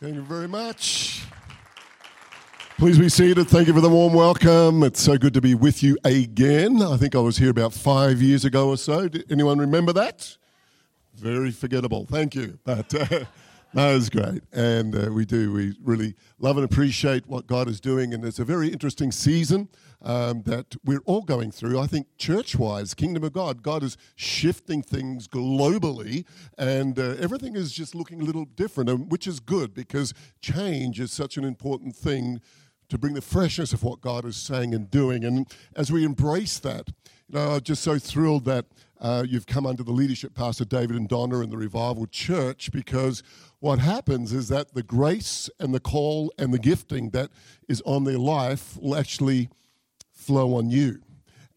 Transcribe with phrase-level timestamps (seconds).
[0.00, 1.22] Thank you very much.
[2.76, 3.48] Please be seated.
[3.48, 4.82] Thank you for the warm welcome.
[4.82, 6.82] It's so good to be with you again.
[6.82, 9.08] I think I was here about five years ago or so.
[9.08, 10.36] Did anyone remember that?
[11.14, 12.06] Very forgettable.
[12.06, 12.58] Thank you.
[12.64, 13.24] But uh,
[13.74, 14.42] no, was great.
[14.52, 15.52] And uh, we do.
[15.52, 18.14] We really love and appreciate what God is doing.
[18.14, 19.68] And it's a very interesting season
[20.00, 21.80] um, that we're all going through.
[21.80, 26.24] I think church wise, Kingdom of God, God is shifting things globally,
[26.56, 31.10] and uh, everything is just looking a little different, which is good because change is
[31.10, 32.40] such an important thing
[32.90, 35.24] to bring the freshness of what God is saying and doing.
[35.24, 36.90] And as we embrace that,
[37.28, 38.66] you know, I'm just so thrilled that
[39.00, 43.22] uh, you've come under the leadership, Pastor David and Donna, in the Revival Church, because
[43.60, 47.30] what happens is that the grace and the call and the gifting that
[47.68, 49.48] is on their life will actually
[50.12, 51.00] flow on you.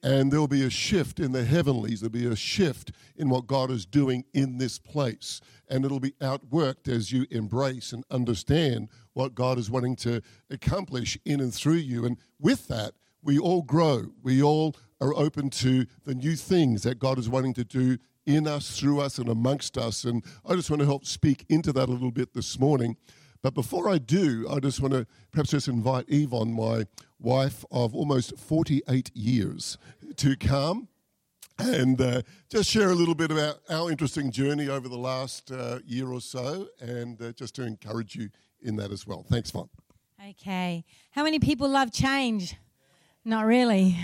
[0.03, 2.01] And there'll be a shift in the heavenlies.
[2.01, 5.41] There'll be a shift in what God is doing in this place.
[5.69, 11.17] And it'll be outworked as you embrace and understand what God is wanting to accomplish
[11.25, 12.05] in and through you.
[12.05, 14.07] And with that, we all grow.
[14.23, 18.47] We all are open to the new things that God is wanting to do in
[18.47, 20.03] us, through us, and amongst us.
[20.03, 22.97] And I just want to help speak into that a little bit this morning.
[23.41, 26.85] But before I do, I just want to perhaps just invite Yvonne, my
[27.19, 29.77] wife of almost 48 years,
[30.17, 30.89] to come
[31.59, 35.79] and uh, just share a little bit about our interesting journey over the last uh,
[35.85, 38.29] year or so and uh, just to encourage you
[38.61, 39.25] in that as well.
[39.29, 39.69] Thanks, Vaughn.
[40.29, 40.83] Okay.
[41.11, 42.55] How many people love change?
[43.27, 43.97] Not really.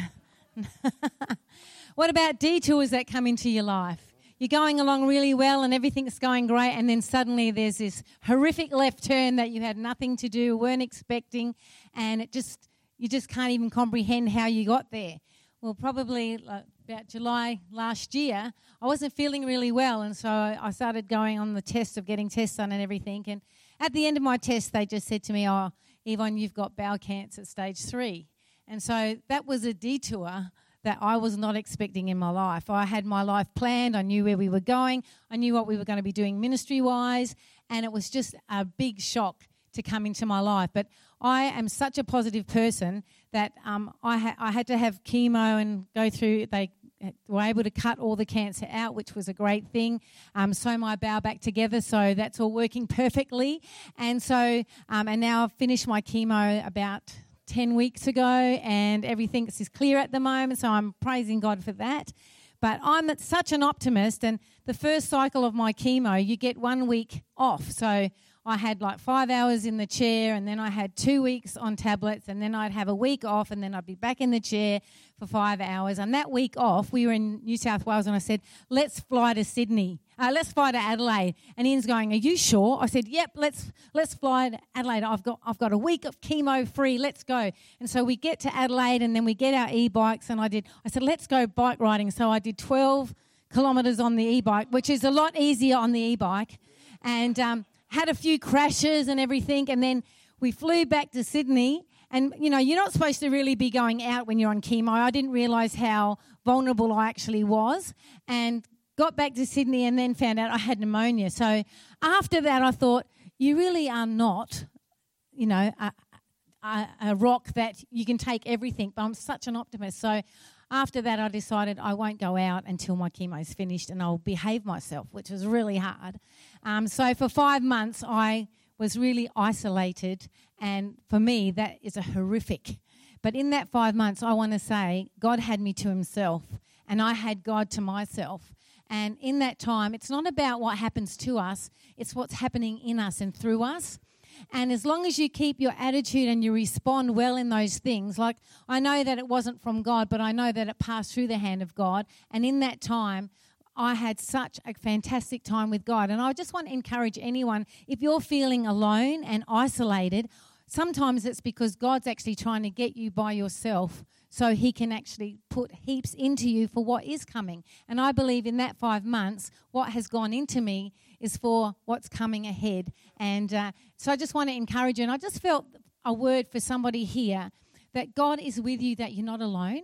[1.96, 4.14] what about detours that come into your life?
[4.38, 8.74] you're going along really well and everything's going great, and then suddenly there's this horrific
[8.74, 11.56] left turn that you had nothing to do, weren't expecting,
[11.94, 15.22] and it just you just can't even comprehend how you got there.
[15.62, 18.52] Well, probably like about July last year,
[18.82, 22.28] I wasn't feeling really well, and so I started going on the test of getting
[22.28, 23.24] tests done and everything.
[23.28, 23.42] And
[23.80, 25.72] at the end of my test, they just said to me, "Oh,
[26.06, 28.28] Yvonne, you've got bowel cancer stage three.
[28.68, 30.52] And so that was a detour
[30.84, 32.70] that I was not expecting in my life.
[32.70, 35.78] I had my life planned, I knew where we were going, I knew what we
[35.78, 37.36] were going to be doing ministry wise,
[37.70, 40.70] and it was just a big shock to come into my life.
[40.74, 40.88] But
[41.22, 45.62] I am such a positive person that um, I, ha- I had to have chemo
[45.62, 46.72] and go through, they
[47.28, 50.02] were able to cut all the cancer out, which was a great thing.
[50.36, 53.62] Um, sew my bow back together, so that's all working perfectly.
[53.98, 57.14] And so, um, and now I've finished my chemo about
[57.48, 61.72] 10 weeks ago, and everything is clear at the moment, so I'm praising God for
[61.74, 62.12] that.
[62.62, 66.88] But I'm such an optimist, and the first cycle of my chemo, you get one
[66.88, 67.70] week off.
[67.72, 68.10] So
[68.46, 71.76] I had like five hours in the chair, and then I had two weeks on
[71.76, 74.40] tablets, and then I'd have a week off, and then I'd be back in the
[74.40, 74.80] chair
[75.20, 76.00] for five hours.
[76.00, 79.34] And that week off, we were in New South Wales, and I said, Let's fly
[79.34, 80.00] to Sydney.
[80.18, 81.36] Uh, let's fly to Adelaide.
[81.58, 82.78] And Ian's going, Are you sure?
[82.82, 85.04] I said, Yep, let's let's fly to Adelaide.
[85.04, 86.98] I've got I've got a week of chemo free.
[86.98, 87.52] Let's go.
[87.80, 90.68] And so we get to Adelaide and then we get our e-bikes and I did
[90.86, 92.12] I said, Let's go bike riding.
[92.12, 93.14] So I did twelve
[93.54, 96.60] kilometres on the e-bike, which is a lot easier on the e-bike.
[97.04, 100.04] And um, had a few crashes and everything, and then
[100.40, 101.86] we flew back to Sydney.
[102.10, 104.90] And you know, you're not supposed to really be going out when you're on chemo.
[104.90, 107.94] I didn't realize how vulnerable I actually was,
[108.28, 108.64] and
[108.98, 111.30] got back to Sydney and then found out I had pneumonia.
[111.30, 111.64] So
[112.02, 113.06] after that, I thought,
[113.40, 114.66] you really are not,
[115.32, 115.92] you know, a,
[116.62, 118.94] a, a rock that you can take everything.
[118.96, 120.00] But I'm such an optimist.
[120.00, 120.22] So
[120.72, 124.18] after that, I decided I won't go out until my chemo is finished and I'll
[124.18, 126.20] behave myself, which was really hard.
[126.64, 130.28] Um, so for five months, I was really isolated,
[130.60, 132.80] and for me, that is a horrific.
[133.22, 136.44] But in that five months, I want to say God had me to Himself,
[136.88, 138.53] and I had God to myself.
[138.90, 143.00] And in that time, it's not about what happens to us, it's what's happening in
[143.00, 144.00] us and through us.
[144.52, 148.18] And as long as you keep your attitude and you respond well in those things,
[148.18, 148.38] like
[148.68, 151.38] I know that it wasn't from God, but I know that it passed through the
[151.38, 152.06] hand of God.
[152.32, 153.30] And in that time,
[153.76, 156.10] I had such a fantastic time with God.
[156.10, 160.30] And I just want to encourage anyone if you're feeling alone and isolated,
[160.68, 164.04] sometimes it's because God's actually trying to get you by yourself
[164.34, 167.64] so he can actually put heaps into you for what is coming.
[167.88, 172.10] And I believe in that five months, what has gone into me is for what's
[172.10, 172.92] coming ahead.
[173.18, 175.04] And uh, so I just want to encourage you.
[175.04, 175.68] And I just felt
[176.04, 177.52] a word for somebody here
[177.94, 179.84] that God is with you, that you're not alone.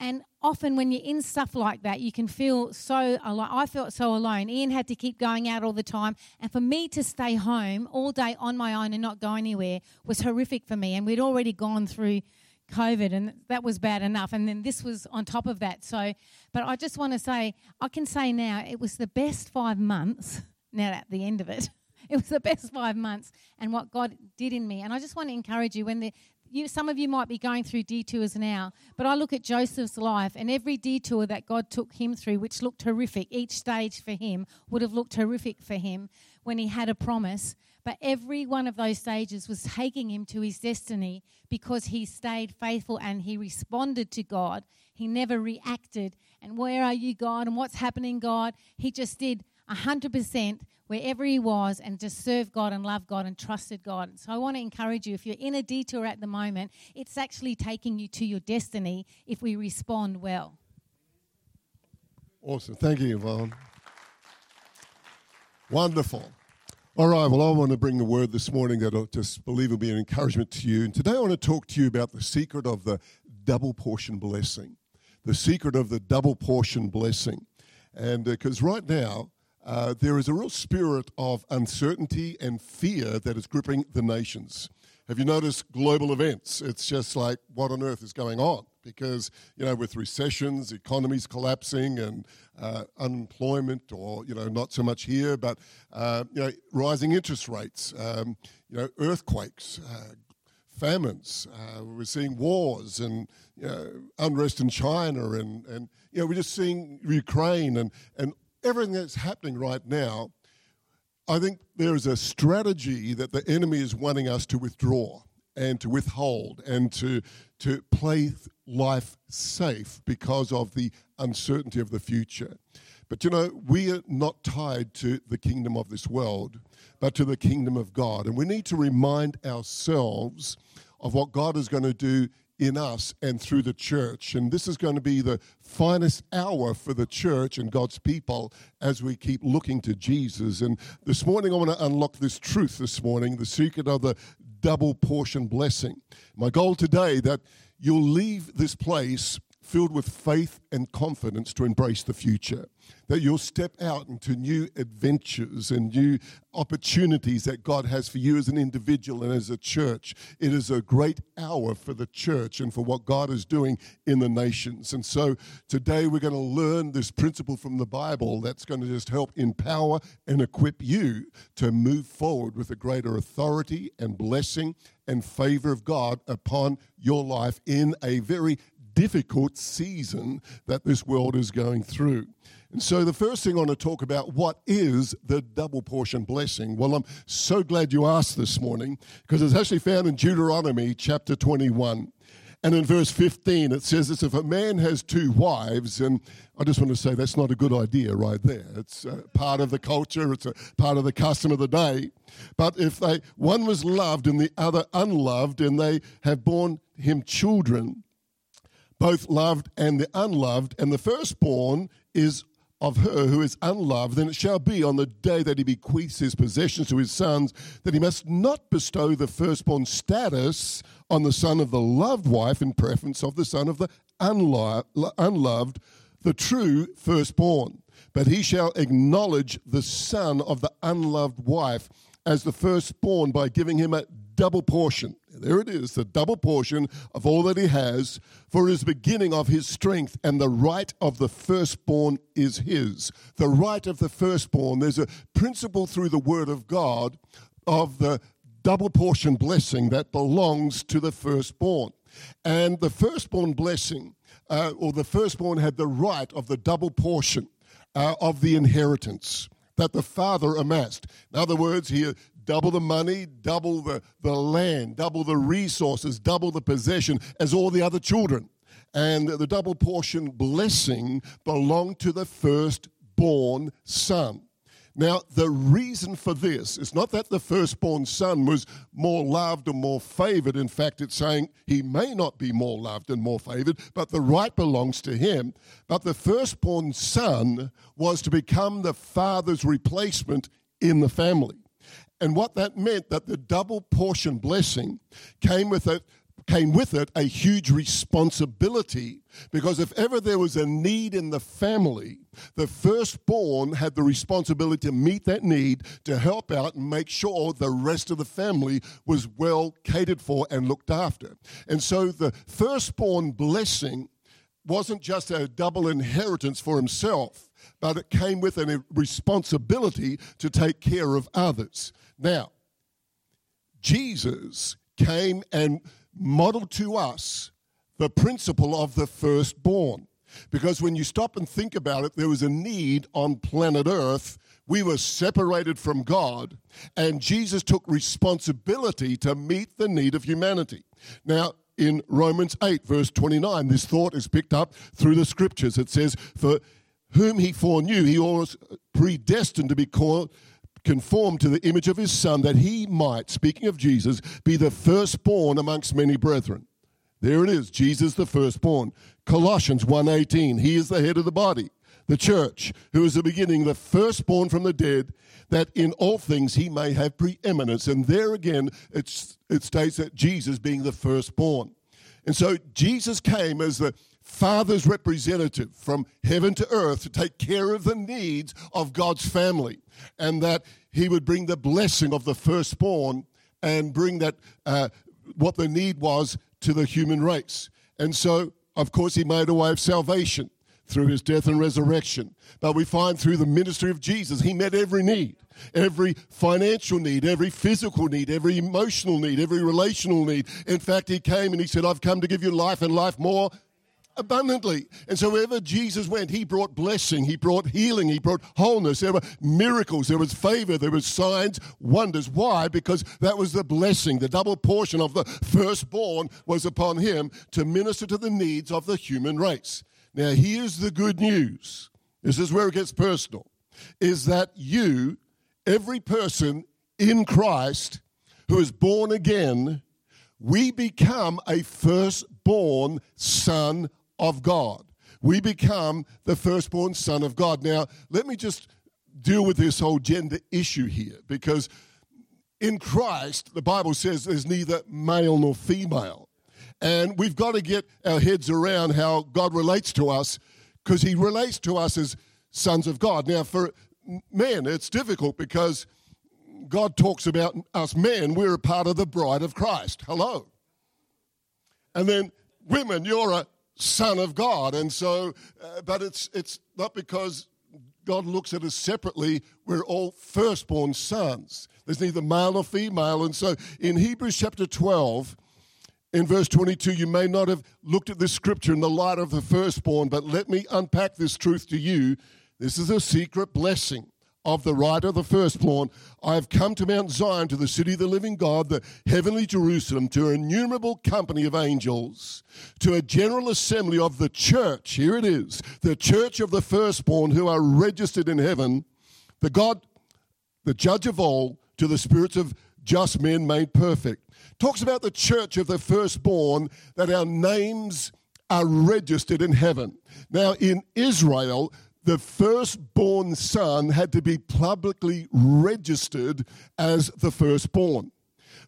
[0.00, 3.48] And often when you're in stuff like that, you can feel so alone.
[3.50, 4.48] I felt so alone.
[4.48, 6.16] Ian had to keep going out all the time.
[6.40, 9.80] And for me to stay home all day on my own and not go anywhere
[10.02, 10.94] was horrific for me.
[10.94, 12.22] And we'd already gone through
[12.72, 14.32] COVID, and that was bad enough.
[14.32, 15.84] And then this was on top of that.
[15.84, 16.14] So,
[16.52, 19.78] but I just want to say, I can say now, it was the best five
[19.78, 20.42] months.
[20.74, 21.68] Now, at the end of it,
[22.08, 24.80] it was the best five months and what God did in me.
[24.80, 26.14] And I just want to encourage you when the
[26.52, 29.96] you, some of you might be going through detours now, but I look at Joseph's
[29.96, 34.12] life and every detour that God took him through, which looked horrific, each stage for
[34.12, 36.10] him would have looked horrific for him
[36.42, 37.56] when he had a promise.
[37.84, 42.54] But every one of those stages was taking him to his destiny because he stayed
[42.54, 44.64] faithful and he responded to God.
[44.94, 46.16] He never reacted.
[46.40, 47.46] And where are you, God?
[47.46, 48.54] And what's happening, God?
[48.76, 53.36] He just did 100% wherever he was and just served God and loved God and
[53.36, 54.20] trusted God.
[54.20, 57.16] So I want to encourage you if you're in a detour at the moment, it's
[57.16, 60.58] actually taking you to your destiny if we respond well.
[62.42, 62.74] Awesome.
[62.74, 63.54] Thank you, Yvonne.
[65.70, 66.30] Wonderful.
[66.94, 69.70] All right, well, I want to bring the word this morning that I just believe
[69.70, 70.84] will be an encouragement to you.
[70.84, 73.00] And today I want to talk to you about the secret of the
[73.44, 74.76] double portion blessing.
[75.24, 77.46] The secret of the double portion blessing.
[77.94, 79.30] And because uh, right now,
[79.64, 84.68] uh, there is a real spirit of uncertainty and fear that is gripping the nations.
[85.08, 86.60] Have you noticed global events?
[86.60, 88.66] It's just like, what on earth is going on?
[88.82, 92.26] Because, you know, with recessions, economies collapsing, and
[92.60, 95.58] uh, unemployment, or, you know, not so much here, but,
[95.92, 98.36] uh, you know, rising interest rates, um,
[98.70, 100.14] you know, earthquakes, uh,
[100.78, 101.46] famines.
[101.52, 106.34] Uh, we're seeing wars and you know, unrest in China, and, and you know, we're
[106.34, 108.32] just seeing Ukraine and, and
[108.64, 110.32] everything that's happening right now.
[111.28, 115.22] I think there is a strategy that the enemy is wanting us to withdraw
[115.56, 117.22] and to withhold and to,
[117.62, 118.32] to play
[118.66, 122.56] life safe because of the uncertainty of the future.
[123.08, 126.58] But you know, we are not tied to the kingdom of this world,
[126.98, 128.26] but to the kingdom of God.
[128.26, 130.56] And we need to remind ourselves
[130.98, 132.28] of what God is going to do
[132.58, 134.34] in us and through the church.
[134.34, 138.52] And this is going to be the finest hour for the church and God's people
[138.80, 140.60] as we keep looking to Jesus.
[140.60, 144.16] And this morning, I want to unlock this truth this morning the secret of the
[144.62, 145.96] double portion blessing.
[146.34, 147.40] My goal today that
[147.78, 152.66] you'll leave this place filled with faith and confidence to embrace the future.
[153.08, 156.18] That you'll step out into new adventures and new
[156.52, 160.14] opportunities that God has for you as an individual and as a church.
[160.40, 164.18] It is a great hour for the church and for what God is doing in
[164.18, 164.92] the nations.
[164.92, 165.36] And so
[165.68, 169.32] today we're going to learn this principle from the Bible that's going to just help
[169.36, 171.26] empower and equip you
[171.56, 174.74] to move forward with a greater authority and blessing
[175.06, 178.58] and favor of God upon your life in a very
[178.94, 182.26] difficult season that this world is going through.
[182.72, 186.24] And so, the first thing I want to talk about what is the double portion
[186.24, 186.76] blessing?
[186.76, 191.36] Well, I'm so glad you asked this morning because it's actually found in Deuteronomy chapter
[191.36, 192.10] 21.
[192.64, 196.20] And in verse 15, it says this if a man has two wives, and
[196.56, 198.64] I just want to say that's not a good idea right there.
[198.76, 202.10] It's uh, part of the culture, it's a part of the custom of the day.
[202.56, 207.22] But if they one was loved and the other unloved, and they have borne him
[207.24, 208.04] children,
[209.02, 212.44] both loved and the unloved, and the firstborn is
[212.80, 216.20] of her who is unloved, then it shall be on the day that he bequeaths
[216.20, 217.52] his possessions to his sons
[217.82, 222.62] that he must not bestow the firstborn status on the son of the loved wife
[222.62, 223.88] in preference of the son of the
[224.20, 225.80] unloved,
[226.22, 227.82] the true firstborn.
[228.12, 231.88] But he shall acknowledge the son of the unloved wife
[232.24, 234.04] as the firstborn by giving him a
[234.36, 235.16] double portion.
[235.42, 239.48] There it is, the double portion of all that he has, for his beginning of
[239.48, 243.10] his strength, and the right of the firstborn is his.
[243.36, 244.78] The right of the firstborn.
[244.78, 247.18] There's a principle through the word of God
[247.66, 248.20] of the
[248.62, 251.90] double portion blessing that belongs to the firstborn.
[252.44, 254.14] And the firstborn blessing,
[254.48, 257.48] uh, or the firstborn had the right of the double portion
[257.94, 261.06] uh, of the inheritance that the father amassed.
[261.32, 262.12] In other words, he
[262.44, 267.70] double the money, double the, the land, double the resources, double the possession as all
[267.70, 268.48] the other children.
[268.94, 274.42] And the double portion blessing belonged to the firstborn son.
[274.94, 279.74] Now, the reason for this is not that the firstborn son was more loved or
[279.74, 280.54] more favored.
[280.54, 284.20] In fact, it's saying he may not be more loved and more favored, but the
[284.20, 285.54] right belongs to him.
[285.88, 290.50] But the firstborn son was to become the father's replacement
[290.82, 291.61] in the family.
[292.22, 295.00] And what that meant that the double portion blessing
[295.40, 296.04] came with it
[296.46, 301.40] came with it a huge responsibility because if ever there was a need in the
[301.40, 302.18] family,
[302.56, 307.52] the firstborn had the responsibility to meet that need, to help out and make sure
[307.52, 311.36] the rest of the family was well catered for and looked after.
[311.68, 314.08] And so the firstborn blessing
[314.66, 317.50] wasn't just a double inheritance for himself,
[317.80, 321.92] but it came with a responsibility to take care of others.
[322.18, 322.52] Now,
[323.80, 325.80] Jesus came and
[326.14, 327.50] modeled to us
[327.98, 330.06] the principle of the firstborn.
[330.50, 334.38] Because when you stop and think about it, there was a need on planet Earth.
[334.66, 336.56] We were separated from God,
[336.96, 340.84] and Jesus took responsibility to meet the need of humanity.
[341.24, 345.78] Now, in Romans 8, verse 29, this thought is picked up through the scriptures.
[345.78, 346.60] It says, For
[347.14, 348.56] whom he foreknew, he was
[348.92, 350.32] predestined to be called
[350.84, 354.70] conformed to the image of his son that he might speaking of jesus be the
[354.70, 356.66] firstborn amongst many brethren.
[357.20, 358.92] There it is jesus the firstborn.
[359.24, 361.70] Colossians 1.18 he is the head of the body
[362.08, 365.12] the church who is the beginning the firstborn from the dead
[365.50, 367.86] that in all things he may have preeminence.
[367.86, 369.08] And there again it
[369.62, 371.72] states that jesus being the firstborn.
[372.26, 377.74] And so jesus came as the Father's representative from heaven to earth to take care
[377.74, 379.80] of the needs of God's family,
[380.18, 383.26] and that He would bring the blessing of the firstborn
[383.62, 384.36] and bring that
[384.66, 384.88] uh,
[385.36, 387.70] what the need was to the human race.
[387.98, 390.50] And so, of course, He made a way of salvation
[390.86, 392.34] through His death and resurrection.
[392.60, 395.36] But we find through the ministry of Jesus, He met every need
[395.74, 400.46] every financial need, every physical need, every emotional need, every relational need.
[400.66, 403.18] In fact, he came and he said, I've come to give you life and life
[403.18, 403.50] more
[404.16, 404.86] abundantly.
[405.08, 409.00] And so wherever Jesus went, he brought blessing, he brought healing, he brought wholeness.
[409.00, 412.28] There were miracles, there was favor, there was signs, wonders.
[412.28, 412.68] Why?
[412.68, 414.18] Because that was the blessing.
[414.18, 418.86] The double portion of the firstborn was upon him to minister to the needs of
[418.86, 419.84] the human race.
[420.14, 421.90] Now, here's the good news.
[422.22, 423.50] This is where it gets personal.
[424.00, 425.16] Is that you,
[425.66, 426.64] every person
[426.98, 428.00] in Christ
[428.48, 429.82] who is born again,
[430.38, 433.88] we become a firstborn son
[434.22, 434.84] of God.
[435.20, 437.62] We become the firstborn son of God.
[437.62, 438.68] Now, let me just
[439.20, 441.68] deal with this whole gender issue here because
[442.60, 446.28] in Christ, the Bible says there's neither male nor female.
[446.80, 450.38] And we've got to get our heads around how God relates to us
[450.84, 452.16] because he relates to us as
[452.50, 453.26] sons of God.
[453.26, 453.72] Now, for
[454.32, 455.86] men, it's difficult because
[456.68, 460.02] God talks about us men, we're a part of the bride of Christ.
[460.06, 460.48] Hello.
[461.94, 462.32] And then
[462.66, 463.46] women, you're a
[463.82, 464.74] son of God.
[464.74, 467.48] And so, uh, but it's, it's not because
[468.04, 469.42] God looks at us separately.
[469.66, 471.68] We're all firstborn sons.
[471.86, 473.24] There's neither male nor female.
[473.24, 475.36] And so in Hebrews chapter 12,
[476.12, 479.30] in verse 22, you may not have looked at this scripture in the light of
[479.30, 482.16] the firstborn, but let me unpack this truth to you.
[482.58, 484.11] This is a secret blessing
[484.44, 485.90] of the right of the firstborn,
[486.22, 489.46] I have come to Mount Zion, to the city of the living God, the heavenly
[489.46, 492.42] Jerusalem, to an innumerable company of angels,
[492.80, 494.94] to a general assembly of the church.
[494.94, 498.84] Here it is the church of the firstborn who are registered in heaven,
[499.40, 499.86] the God,
[500.64, 504.28] the judge of all, to the spirits of just men made perfect.
[504.58, 508.12] Talks about the church of the firstborn, that our names
[508.50, 509.96] are registered in heaven.
[510.30, 511.72] Now, in Israel,
[512.04, 516.46] the firstborn son had to be publicly registered
[516.78, 518.10] as the firstborn.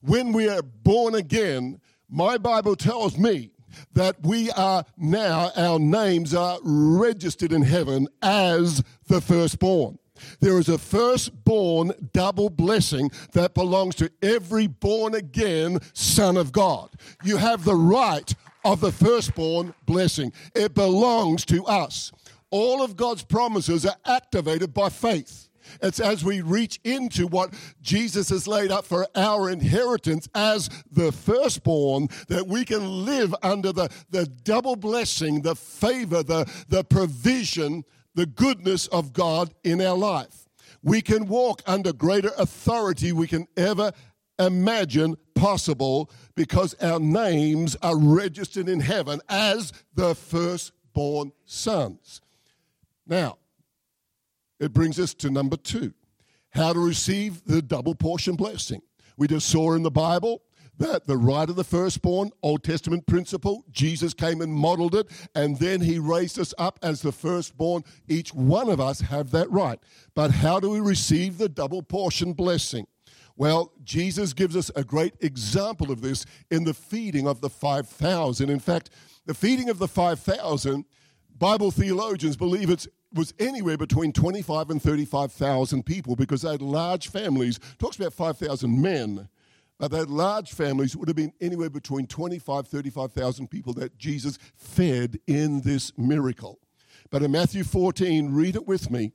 [0.00, 3.50] When we are born again, my Bible tells me
[3.92, 9.98] that we are now, our names are registered in heaven as the firstborn.
[10.40, 16.90] There is a firstborn double blessing that belongs to every born again son of God.
[17.24, 18.32] You have the right
[18.64, 22.12] of the firstborn blessing, it belongs to us
[22.54, 25.48] all of God's promises are activated by faith.
[25.82, 31.10] It's as we reach into what Jesus has laid up for our inheritance as the
[31.10, 37.82] firstborn that we can live under the, the double blessing, the favor, the, the provision,
[38.14, 40.46] the goodness of God in our life.
[40.80, 43.90] We can walk under greater authority we can ever
[44.38, 52.20] imagine possible because our names are registered in heaven as the firstborn sons.
[53.06, 53.38] Now,
[54.60, 55.92] it brings us to number two
[56.50, 58.80] how to receive the double portion blessing.
[59.16, 60.42] We just saw in the Bible
[60.78, 65.58] that the right of the firstborn, Old Testament principle, Jesus came and modeled it, and
[65.58, 67.84] then he raised us up as the firstborn.
[68.08, 69.78] Each one of us have that right.
[70.14, 72.86] But how do we receive the double portion blessing?
[73.36, 78.48] Well, Jesus gives us a great example of this in the feeding of the 5,000.
[78.48, 78.90] In fact,
[79.26, 80.84] the feeding of the 5,000
[81.38, 87.08] Bible theologians believe it was anywhere between 25 and 35,000 people because they had large
[87.08, 87.56] families.
[87.56, 89.28] It Talks about 5,000 men,
[89.78, 90.94] but they had large families.
[90.94, 96.58] It would have been anywhere between 25, 35,000 people that Jesus fed in this miracle.
[97.10, 99.12] But in Matthew 14, read it with me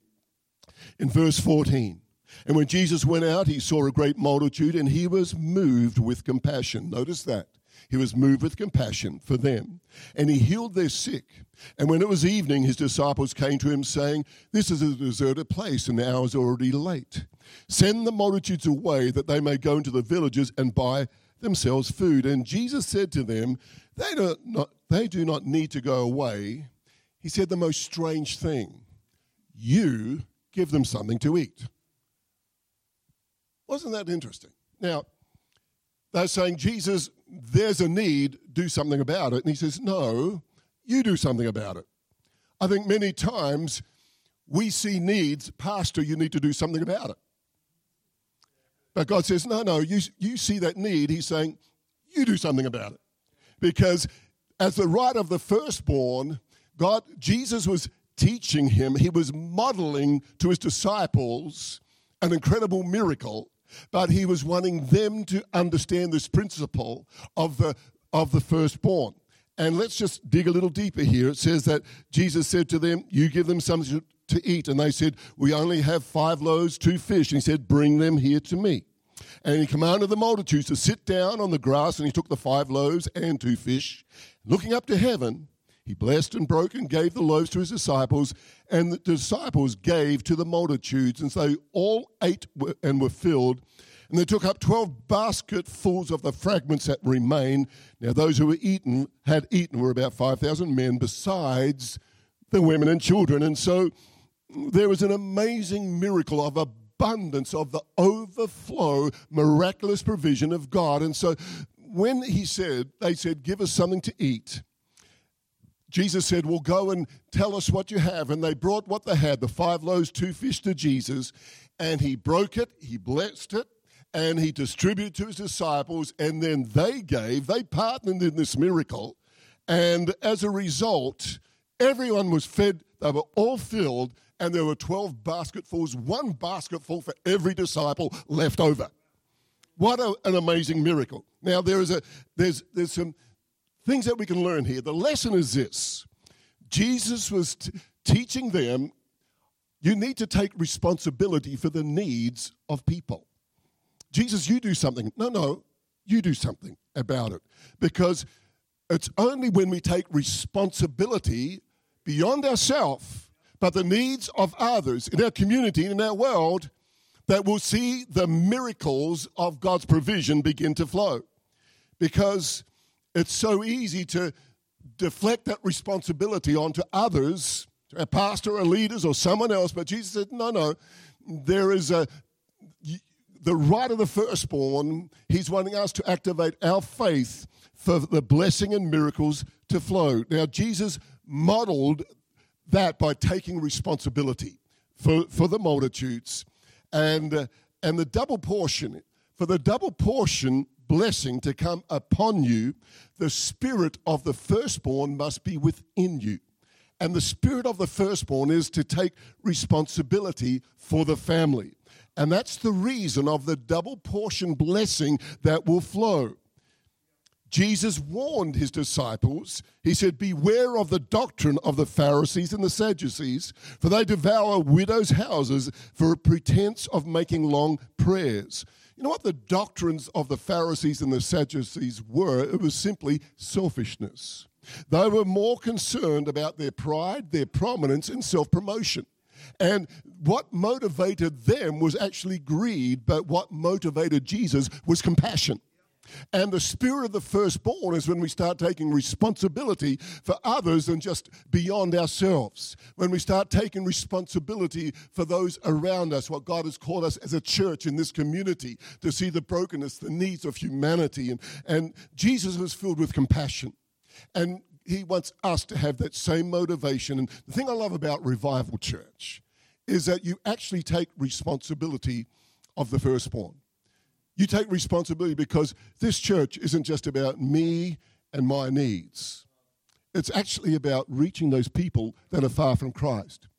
[0.98, 2.02] in verse 14.
[2.46, 6.24] And when Jesus went out, he saw a great multitude and he was moved with
[6.24, 6.90] compassion.
[6.90, 7.48] Notice that.
[7.90, 9.82] He was moved with compassion for them,
[10.16, 11.26] and he healed their sick.
[11.78, 15.50] And when it was evening, his disciples came to him, saying, This is a deserted
[15.50, 17.26] place, and the hour is already late.
[17.68, 21.08] Send the multitudes away that they may go into the villages and buy
[21.42, 22.28] themselves food.
[22.28, 23.58] And Jesus said to them,
[23.98, 26.68] They do not, they do not need to go away.
[27.20, 28.82] He said the most strange thing
[29.56, 30.22] You
[30.54, 31.66] give them something to eat.
[33.68, 34.52] Wasn't that interesting?
[34.80, 35.06] Now,
[36.14, 39.44] they're saying, Jesus, there's a need, do something about it.
[39.44, 40.42] And he says, No,
[40.84, 41.86] you do something about it.
[42.60, 43.82] I think many times
[44.48, 47.18] we see needs, Pastor, you need to do something about it.
[48.94, 51.10] But God says, No, no, you, you see that need.
[51.10, 51.58] He's saying,
[52.16, 53.00] You do something about it.
[53.60, 54.08] Because
[54.60, 56.40] as the right of the firstborn,
[56.78, 61.82] God, Jesus was teaching him, he was modeling to his disciples
[62.22, 63.50] an incredible miracle
[63.92, 67.08] but he was wanting them to understand this principle
[67.38, 67.76] of the,
[68.14, 69.14] of the firstborn.
[69.58, 71.30] And let's just dig a little deeper here.
[71.30, 74.70] It says that Jesus said to them, You give them something to eat.
[74.70, 77.32] And they said, We only have five loaves, two fish.
[77.32, 78.84] And he said, Bring them here to me.
[79.44, 82.38] And he commanded the multitudes to sit down on the grass, and he took the
[82.38, 84.06] five loaves and two fish.
[84.46, 85.50] Looking up to heaven,
[85.90, 88.36] he blessed and broke and gave the loaves to his disciples,
[88.70, 91.20] and the disciples gave to the multitudes.
[91.20, 92.46] And so all ate
[92.84, 93.62] and were filled.
[94.08, 97.70] And they took up 12 basketfuls of the fragments that remained.
[98.00, 101.98] Now, those who were eaten had eaten were about 5,000 men, besides
[102.52, 103.42] the women and children.
[103.42, 103.90] And so
[104.70, 111.02] there was an amazing miracle of abundance, of the overflow, miraculous provision of God.
[111.02, 111.34] And so
[111.78, 114.62] when he said, they said, Give us something to eat
[115.90, 118.30] Jesus said, Well, go and tell us what you have.
[118.30, 121.32] And they brought what they had the five loaves, two fish to Jesus.
[121.80, 123.68] And he broke it, he blessed it,
[124.14, 126.14] and he distributed to his disciples.
[126.20, 129.18] And then they gave, they partnered in this miracle.
[129.68, 131.40] And as a result,
[131.80, 137.14] everyone was fed, they were all filled, and there were 12 basketfuls, one basketful for
[137.26, 138.90] every disciple left over.
[139.78, 141.26] What a, an amazing miracle.
[141.42, 142.02] Now, there is a,
[142.36, 143.16] there's, there's some
[143.90, 144.82] things that we can learn here.
[144.82, 146.06] The lesson is this
[146.70, 147.72] Jesus was t-
[148.06, 148.92] teaching them
[149.82, 153.26] you need to take responsibility for the needs of people.
[154.12, 155.12] Jesus, you do something.
[155.16, 155.64] No, no,
[156.06, 157.42] you do something about it.
[157.80, 158.26] Because
[158.90, 161.62] it's only when we take responsibility
[162.04, 166.70] beyond ourselves, but the needs of others in our community, and in our world,
[167.28, 171.22] that we'll see the miracles of God's provision begin to flow.
[172.00, 172.64] Because
[173.20, 174.34] it's so easy to
[174.98, 179.72] deflect that responsibility onto others, a pastor or leaders or someone else.
[179.72, 180.76] But Jesus said, no, no,
[181.28, 182.08] there is a
[183.42, 185.10] the right of the firstborn.
[185.30, 190.24] He's wanting us to activate our faith for the blessing and miracles to flow.
[190.30, 192.04] Now, Jesus modeled
[192.68, 194.60] that by taking responsibility
[194.96, 196.46] for, for the multitudes
[196.92, 197.48] and, uh,
[197.82, 199.02] and the double portion.
[199.38, 202.76] For the double portion, blessing to come upon you,
[203.18, 206.40] the spirit of the firstborn must be within you.
[207.00, 211.78] And the spirit of the firstborn is to take responsibility for the family.
[212.18, 216.34] And that's the reason of the double portion blessing that will flow.
[217.50, 219.64] Jesus warned his disciples.
[219.82, 224.60] He said, Beware of the doctrine of the Pharisees and the Sadducees, for they devour
[224.60, 228.66] widows' houses for a pretense of making long prayers.
[229.00, 232.44] You know what the doctrines of the Pharisees and the Sadducees were?
[232.44, 234.50] It was simply selfishness.
[234.90, 239.06] They were more concerned about their pride, their prominence, and self promotion.
[239.58, 239.88] And
[240.26, 245.62] what motivated them was actually greed, but what motivated Jesus was compassion.
[246.34, 251.02] And the spirit of the firstborn is when we start taking responsibility for others and
[251.02, 252.76] just beyond ourselves.
[252.96, 257.34] When we start taking responsibility for those around us, what God has called us as
[257.34, 261.32] a church in this community to see the brokenness, the needs of humanity.
[261.32, 263.74] And, and Jesus was filled with compassion.
[264.36, 267.20] And he wants us to have that same motivation.
[267.20, 269.44] And the thing I love about Revival Church
[269.88, 272.28] is that you actually take responsibility
[272.78, 273.56] of the firstborn.
[274.40, 277.98] You take responsibility because this church isn't just about me
[278.32, 279.46] and my needs.
[280.14, 283.50] It's actually about reaching those people that are far from Christ.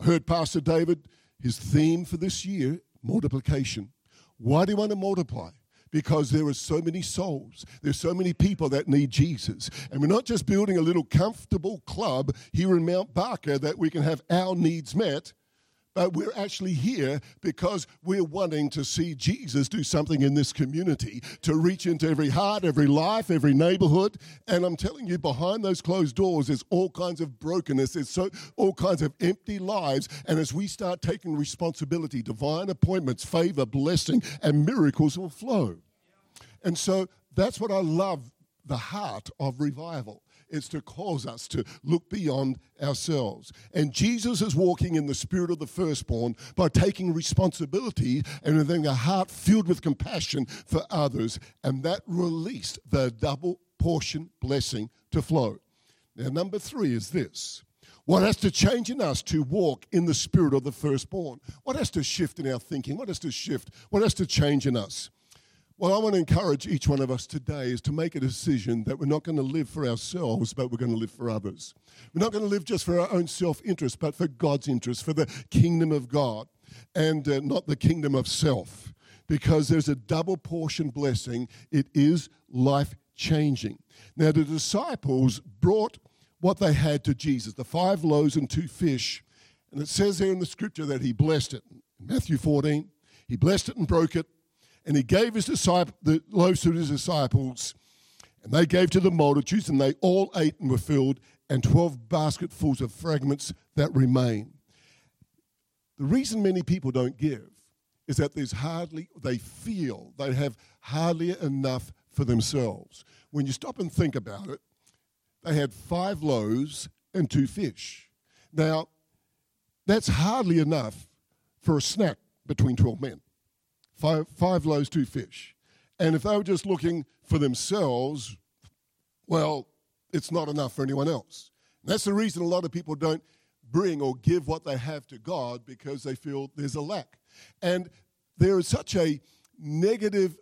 [0.00, 1.08] I heard Pastor David,
[1.42, 3.90] his theme for this year, multiplication.
[4.36, 5.50] Why do you want to multiply?
[5.90, 7.64] because there are so many souls.
[7.80, 9.70] There's so many people that need Jesus.
[9.90, 13.88] And we're not just building a little comfortable club here in Mount Barker that we
[13.88, 15.32] can have our needs met,
[15.98, 21.20] but we're actually here because we're wanting to see Jesus do something in this community,
[21.42, 24.16] to reach into every heart, every life, every neighborhood.
[24.46, 28.30] And I'm telling you, behind those closed doors, there's all kinds of brokenness, there's so,
[28.54, 30.08] all kinds of empty lives.
[30.26, 35.78] And as we start taking responsibility, divine appointments, favor, blessing, and miracles will flow.
[36.62, 38.30] And so that's what I love
[38.64, 43.52] the heart of revival is to cause us to look beyond ourselves.
[43.74, 48.86] And Jesus is walking in the spirit of the firstborn by taking responsibility and having
[48.86, 51.38] a heart filled with compassion for others.
[51.62, 55.58] And that released the double portion blessing to flow.
[56.16, 57.62] Now, number three is this.
[58.04, 61.40] What has to change in us to walk in the spirit of the firstborn?
[61.64, 62.96] What has to shift in our thinking?
[62.96, 63.70] What has to shift?
[63.90, 65.10] What has to change in us?
[65.80, 68.82] Well, I want to encourage each one of us today is to make a decision
[68.82, 71.72] that we're not going to live for ourselves, but we're going to live for others.
[72.12, 75.04] We're not going to live just for our own self interest, but for God's interest,
[75.04, 76.48] for the kingdom of God,
[76.96, 78.92] and uh, not the kingdom of self.
[79.28, 83.78] Because there's a double portion blessing, it is life changing.
[84.16, 85.98] Now, the disciples brought
[86.40, 89.22] what they had to Jesus the five loaves and two fish.
[89.70, 91.62] And it says there in the scripture that he blessed it.
[92.00, 92.88] Matthew 14,
[93.28, 94.26] he blessed it and broke it
[94.86, 97.74] and he gave his disciple, the loaves to his disciples,
[98.42, 102.08] and they gave to the multitudes, and they all ate and were filled, and 12
[102.08, 104.52] basketfuls of fragments that remain.
[105.98, 107.50] The reason many people don't give
[108.06, 113.04] is that there's hardly, they feel they have hardly enough for themselves.
[113.30, 114.60] When you stop and think about it,
[115.42, 118.08] they had five loaves and two fish.
[118.52, 118.88] Now,
[119.86, 121.08] that's hardly enough
[121.60, 123.20] for a snack between 12 men
[123.98, 125.54] five, five loaves, two fish.
[125.98, 128.36] And if they were just looking for themselves,
[129.26, 129.68] well,
[130.12, 131.50] it's not enough for anyone else.
[131.82, 133.22] And that's the reason a lot of people don't
[133.70, 137.18] bring or give what they have to God because they feel there's a lack.
[137.60, 137.90] And
[138.38, 139.20] there is such a
[139.58, 140.36] negative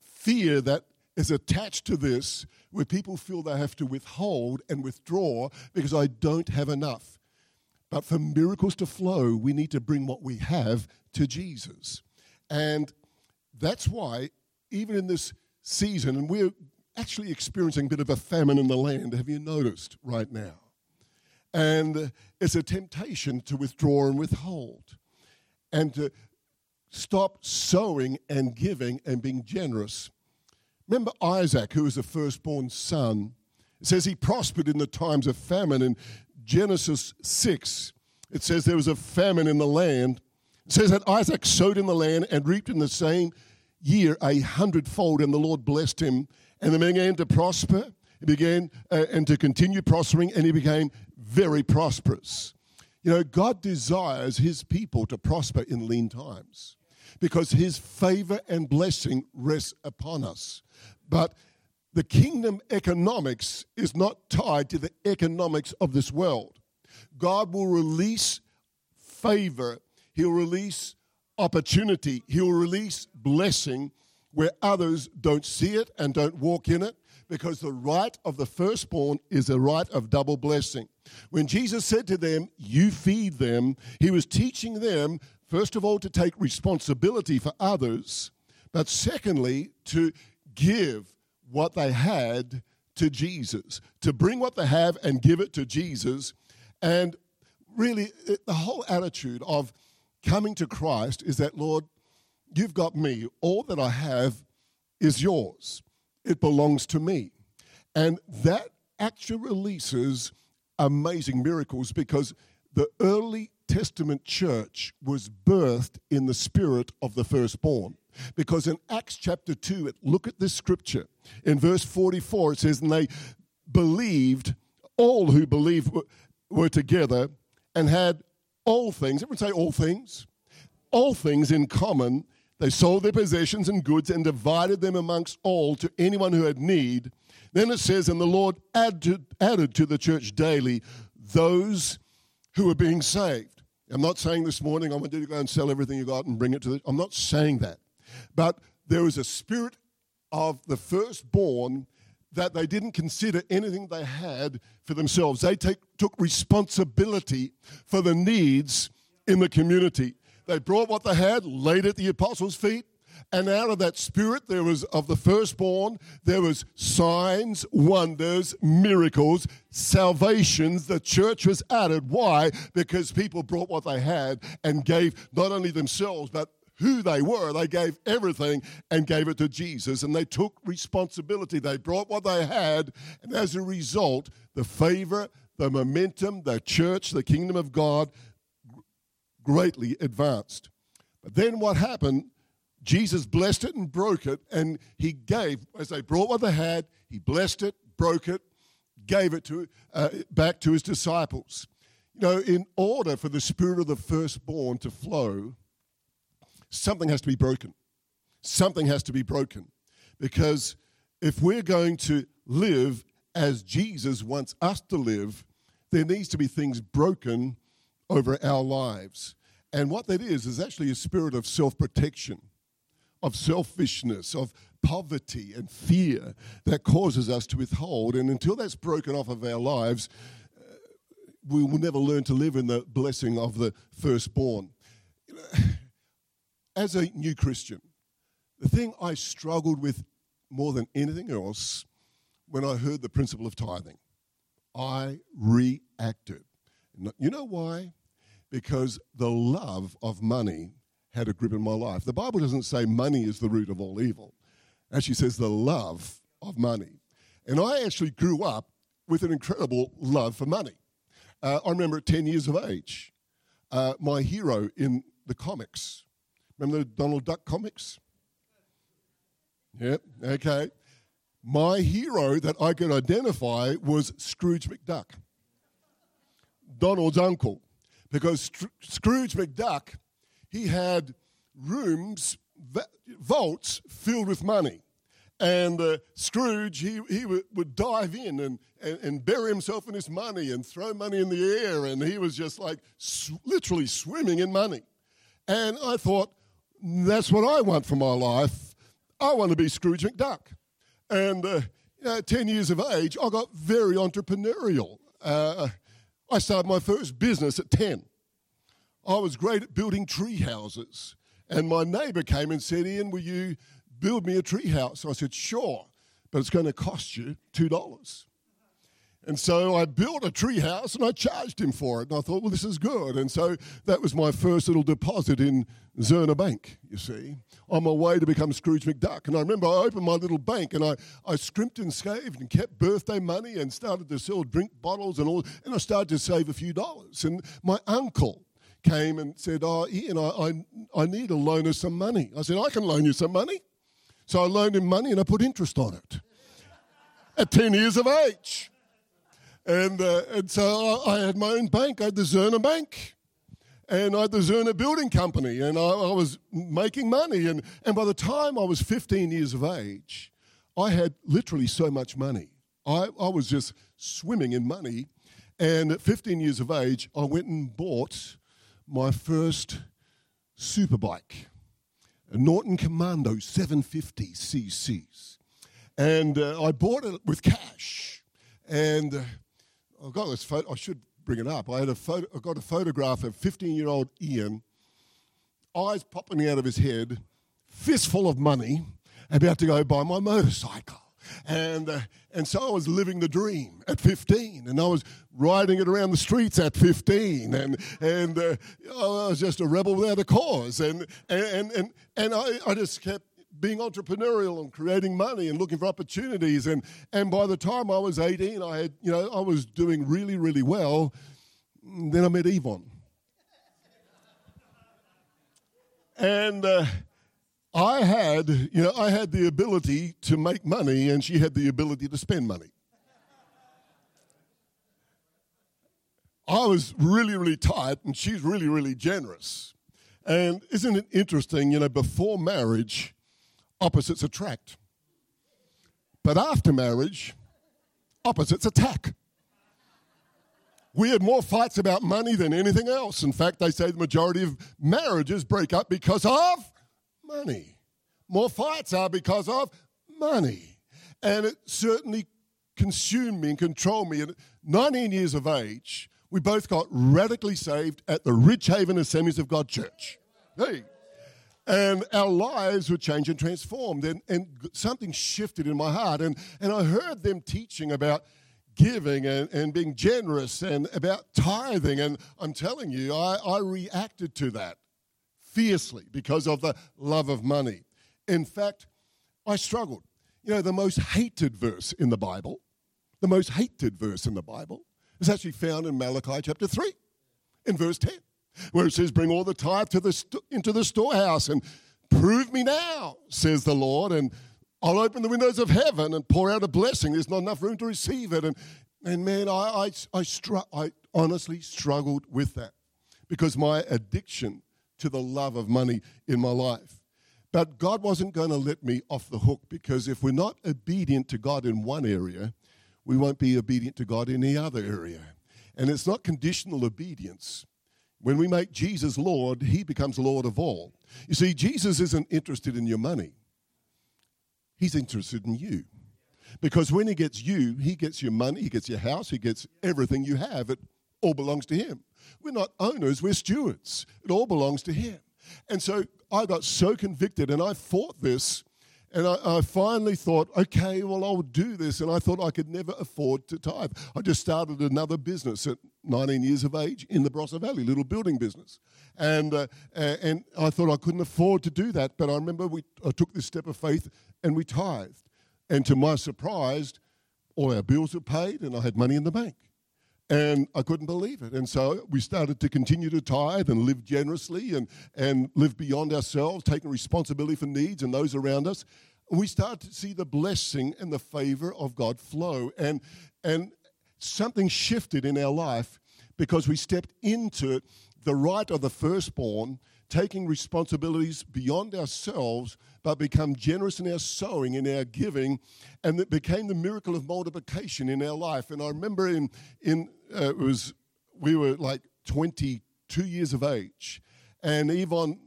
[0.00, 0.84] fear that
[1.16, 6.06] is attached to this where people feel they have to withhold and withdraw because I
[6.06, 7.18] don't have enough.
[7.90, 12.02] But for miracles to flow, we need to bring what we have to Jesus.
[12.50, 12.92] And
[13.58, 14.30] that's why,
[14.70, 15.32] even in this
[15.62, 16.50] season, and we're
[16.96, 20.54] actually experiencing a bit of a famine in the land, have you noticed right now?
[21.54, 22.06] And uh,
[22.40, 24.84] it's a temptation to withdraw and withhold
[25.72, 26.10] and to
[26.90, 30.10] stop sowing and giving and being generous.
[30.88, 33.34] Remember Isaac, who was the firstborn son?
[33.80, 35.82] It says he prospered in the times of famine.
[35.82, 35.96] In
[36.44, 37.92] Genesis 6,
[38.32, 40.20] it says there was a famine in the land
[40.70, 43.32] it says that Isaac sowed in the land and reaped in the same
[43.82, 46.28] year a hundredfold, and the Lord blessed him.
[46.60, 47.86] And he began to prosper.
[48.20, 52.54] He began uh, and to continue prospering, and he became very prosperous.
[53.02, 56.76] You know, God desires his people to prosper in lean times
[57.18, 60.62] because his favor and blessing rests upon us.
[61.08, 61.34] But
[61.94, 66.60] the kingdom economics is not tied to the economics of this world.
[67.18, 68.40] God will release
[68.96, 69.80] favor
[70.12, 70.94] He'll release
[71.38, 73.92] opportunity, He'll release blessing
[74.32, 76.96] where others don't see it and don't walk in it
[77.28, 80.88] because the right of the firstborn is a right of double blessing.
[81.30, 85.98] When Jesus said to them, You feed them, he was teaching them, first of all,
[86.00, 88.30] to take responsibility for others,
[88.72, 90.12] but secondly, to
[90.54, 91.12] give
[91.50, 92.62] what they had
[92.96, 96.34] to Jesus, to bring what they have and give it to Jesus.
[96.82, 97.16] And
[97.76, 98.12] really,
[98.46, 99.72] the whole attitude of
[100.24, 101.84] coming to Christ is that, Lord,
[102.54, 103.26] you've got me.
[103.40, 104.34] All that I have
[105.00, 105.82] is yours,
[106.24, 107.32] it belongs to me.
[107.94, 110.32] And that actually releases
[110.78, 112.34] amazing miracles because
[112.74, 117.96] the early Testament church was birthed in the spirit of the firstborn.
[118.34, 121.06] Because in Acts chapter 2, look at this scripture.
[121.44, 123.08] In verse 44, it says, And they
[123.70, 124.54] believed,
[124.96, 125.96] all who believed
[126.50, 127.28] were together
[127.74, 128.22] and had
[128.70, 130.26] all things, everyone say all things,
[130.92, 132.24] all things in common.
[132.58, 136.58] They sold their possessions and goods and divided them amongst all to anyone who had
[136.58, 137.10] need.
[137.52, 140.82] Then it says, and the Lord added, added to the church daily
[141.34, 141.98] those
[142.54, 143.62] who were being saved.
[143.90, 146.26] I'm not saying this morning I want you to go and sell everything you got
[146.26, 146.80] and bring it to the.
[146.86, 147.78] I'm not saying that.
[148.36, 149.76] But there was a spirit
[150.30, 151.86] of the firstborn
[152.32, 155.40] that they didn't consider anything they had for themselves.
[155.40, 157.52] They take, took responsibility
[157.86, 158.90] for the needs
[159.26, 160.14] in the community.
[160.46, 162.84] They brought what they had, laid at the apostles' feet,
[163.32, 169.46] And out of that spirit, there was of the firstborn, there was signs, wonders, miracles,
[169.70, 170.86] salvations.
[170.86, 172.10] The church was added.
[172.10, 172.50] Why?
[172.74, 176.48] Because people brought what they had and gave not only themselves, but
[176.80, 177.52] who they were.
[177.52, 180.02] They gave everything and gave it to Jesus.
[180.02, 181.58] And they took responsibility.
[181.58, 182.92] They brought what they had.
[183.22, 188.10] And as a result, the favor, the momentum, the church, the kingdom of God
[189.42, 190.70] greatly advanced.
[191.22, 192.26] But then what happened?
[192.82, 196.86] Jesus blessed it and broke it, and he gave, as they brought what they had,
[197.10, 198.40] he blessed it, broke it,
[199.06, 201.66] gave it to, uh, back to his disciples.
[202.14, 205.56] You know, in order for the spirit of the firstborn to flow,
[206.70, 207.74] something has to be broken.
[208.42, 209.66] Something has to be broken.
[210.18, 210.76] Because
[211.20, 213.04] if we're going to live
[213.34, 215.44] as Jesus wants us to live,
[215.90, 217.56] there needs to be things broken
[218.08, 219.34] over our lives.
[219.72, 222.40] And what that is, is actually a spirit of self protection,
[223.22, 224.52] of selfishness, of
[224.82, 228.16] poverty and fear that causes us to withhold.
[228.16, 230.08] And until that's broken off of our lives,
[230.58, 230.62] uh,
[231.48, 234.70] we will never learn to live in the blessing of the firstborn.
[236.80, 237.82] As a new Christian,
[238.58, 240.02] the thing I struggled with
[240.48, 241.84] more than anything else
[242.48, 243.98] when I heard the principle of tithing,
[244.74, 246.42] I reacted.
[247.18, 247.92] You know why?
[248.50, 250.70] Because the love of money
[251.12, 252.06] had a grip in my life.
[252.06, 254.32] The Bible doesn't say money is the root of all evil.
[254.90, 257.02] It actually says the love of money.
[257.46, 258.70] And I actually grew up
[259.06, 260.78] with an incredible love for money.
[261.42, 263.12] Uh, I remember at 10 years of age,
[263.70, 266.04] uh, my hero in the comics
[266.60, 267.98] Remember the Donald Duck comics?
[269.80, 270.70] Yep, okay.
[271.42, 275.06] My hero that I could identify was Scrooge McDuck,
[276.78, 277.62] Donald's uncle.
[278.12, 279.94] Because Scrooge McDuck,
[280.50, 281.14] he had
[281.56, 282.36] rooms,
[283.06, 284.82] vaults filled with money.
[285.38, 289.94] And uh, Scrooge, he, he would, would dive in and, and, and, bury himself in
[289.94, 291.86] his money and throw money in the air.
[291.86, 294.82] And he was just like sw- literally swimming in money.
[295.48, 296.30] And I thought,
[296.82, 298.74] that's what I want for my life.
[299.20, 300.40] I want to be Scrooge McDuck.
[301.08, 301.60] And uh,
[302.04, 304.98] at 10 years of age, I got very entrepreneurial.
[305.22, 305.68] Uh,
[306.30, 308.04] I started my first business at 10.
[309.06, 311.16] I was great at building tree houses.
[311.48, 313.56] And my neighbor came and said, Ian, will you
[313.98, 315.04] build me a tree house?
[315.04, 315.86] I said, sure,
[316.30, 318.24] but it's going to cost you $2.
[319.30, 322.10] And so I built a tree house and I charged him for it.
[322.10, 323.14] And I thought, well, this is good.
[323.14, 325.68] And so that was my first little deposit in
[326.00, 327.36] Zerna Bank, you see,
[327.68, 329.28] on my way to become Scrooge McDuck.
[329.28, 332.50] And I remember I opened my little bank and I, I scrimped and saved and
[332.50, 335.44] kept birthday money and started to sell drink bottles and all.
[335.64, 337.22] And I started to save a few dollars.
[337.22, 338.44] And my uncle
[338.82, 342.32] came and said, oh, Ian, I, I, I need to loan her some money.
[342.36, 343.60] I said, I can loan you some money.
[344.26, 346.20] So I loaned him money and I put interest on it
[347.36, 348.72] at 10 years of age.
[349.70, 352.00] And, uh, and so I, I, had my own bank.
[352.00, 353.14] I had the Zerna Bank.
[353.88, 355.60] And I had the Zerna Building Company.
[355.60, 357.46] And I, I was making money.
[357.46, 360.32] And, and by the time I was 15 years of age,
[360.76, 362.48] I had literally so much money.
[362.84, 365.06] I, I was just swimming in money.
[365.60, 368.38] And at 15 years of age, I went and bought
[368.88, 369.82] my first
[370.58, 371.46] superbike,
[372.32, 375.38] a Norton Commando 750 cc's.
[375.96, 378.24] And uh, I bought it with cash.
[378.68, 379.20] And uh,
[380.04, 380.72] I've got this photo.
[380.72, 381.68] I should bring it up.
[381.68, 382.26] I had a photo.
[382.34, 384.62] I got a photograph of 15-year-old Ian,
[385.76, 387.20] eyes popping out of his head,
[387.68, 388.84] fistful of money,
[389.30, 391.00] about to go buy my motorcycle.
[391.46, 392.00] And, uh,
[392.32, 395.04] and so I was living the dream at 15, and I was
[395.36, 398.56] riding it around the streets at 15, and, and uh,
[398.88, 400.80] I was just a rebel without a cause.
[400.80, 403.24] And, and, and, and I, I just kept
[403.58, 406.66] being entrepreneurial and creating money and looking for opportunities.
[406.66, 410.06] And, and by the time I was 18, I had, you know, I was doing
[410.06, 411.12] really, really well.
[411.82, 412.90] Then I met Yvonne.
[416.16, 416.84] and uh,
[417.74, 421.68] I had, you know, I had the ability to make money and she had the
[421.68, 422.70] ability to spend money.
[426.48, 429.74] I was really, really tight and she's really, really generous.
[430.26, 433.14] And isn't it interesting, you know, before marriage,
[433.80, 434.76] opposites attract.
[436.22, 437.34] But after marriage,
[438.24, 439.14] opposites attack.
[440.92, 443.22] We had more fights about money than anything else.
[443.22, 446.72] In fact, they say the majority of marriages break up because of
[447.24, 447.76] money.
[448.28, 449.70] More fights are because of
[450.18, 450.78] money.
[451.22, 452.26] And it certainly
[452.76, 454.22] consumed me and controlled me.
[454.22, 454.30] At
[454.64, 459.68] 19 years of age, we both got radically saved at the Ridgehaven Assemblies of God
[459.68, 460.18] Church.
[460.56, 460.84] Hey,
[461.70, 464.04] and our lives were changed and transformed.
[464.04, 466.20] And, and something shifted in my heart.
[466.20, 468.24] And, and I heard them teaching about
[468.74, 472.00] giving and, and being generous and about tithing.
[472.00, 474.78] And I'm telling you, I, I reacted to that
[475.38, 477.82] fiercely because of the love of money.
[478.26, 478.86] In fact,
[479.46, 480.02] I struggled.
[480.42, 482.60] You know, the most hated verse in the Bible,
[483.20, 484.82] the most hated verse in the Bible
[485.20, 486.92] is actually found in Malachi chapter 3,
[487.66, 488.12] in verse 10,
[488.72, 491.62] where it says, Bring all the tithe to the st- into the storehouse and
[492.10, 494.32] prove me now, says the Lord, and
[494.82, 497.12] I'll open the windows of heaven and pour out a blessing.
[497.12, 498.44] There's not enough room to receive it.
[498.44, 498.56] And,
[499.04, 502.72] and man, I, I, I, str- I honestly struggled with that
[503.28, 504.62] because my addiction
[504.98, 507.00] to the love of money in my life.
[507.52, 511.28] But God wasn't going to let me off the hook because if we're not obedient
[511.28, 512.54] to God in one area,
[513.04, 515.20] we won't be obedient to God in any other area.
[515.76, 517.66] And it's not conditional obedience.
[518.22, 520.92] When we make Jesus Lord, he becomes Lord of all.
[521.26, 523.32] You see, Jesus isn't interested in your money,
[524.76, 525.84] he's interested in you.
[526.60, 529.68] Because when he gets you, he gets your money, he gets your house, he gets
[529.84, 530.68] everything you have.
[530.68, 530.80] It
[531.20, 532.02] all belongs to him.
[532.42, 534.04] We're not owners, we're stewards.
[534.24, 535.20] It all belongs to him.
[535.68, 536.02] And so
[536.32, 538.64] I got so convicted and I fought this
[539.12, 542.00] and I, I, finally thought, okay, well, I'll do this.
[542.00, 543.90] And I thought I could never afford to tithe.
[544.14, 545.66] I just started another business
[546.04, 548.78] 19 years of age in the Barossa Valley, little building business.
[549.18, 552.16] And, uh, and I thought I couldn't afford to do that.
[552.16, 554.08] But I remember we, I took this step of faith
[554.42, 555.28] and we tithed.
[555.68, 556.94] And to my surprise,
[557.54, 559.54] all our bills were paid and I had money in the bank.
[560.30, 561.52] And I couldn't believe it.
[561.52, 566.12] And so we started to continue to tithe and live generously and, and live beyond
[566.12, 568.84] ourselves, taking responsibility for needs and those around us.
[569.28, 572.70] And we started to see the blessing and the favor of God flow.
[572.78, 573.00] And,
[573.42, 573.72] and
[574.20, 575.98] something shifted in our life
[576.36, 577.80] because we stepped into
[578.24, 579.78] the right of the firstborn,
[580.08, 585.58] taking responsibilities beyond ourselves but become generous in our sowing, in our giving,
[586.04, 588.70] and it became the miracle of multiplication in our life.
[588.70, 589.48] And I remember in,
[589.80, 590.92] in uh, it was,
[591.38, 594.22] we were like 22 years of age,
[594.62, 595.38] and Yvonne,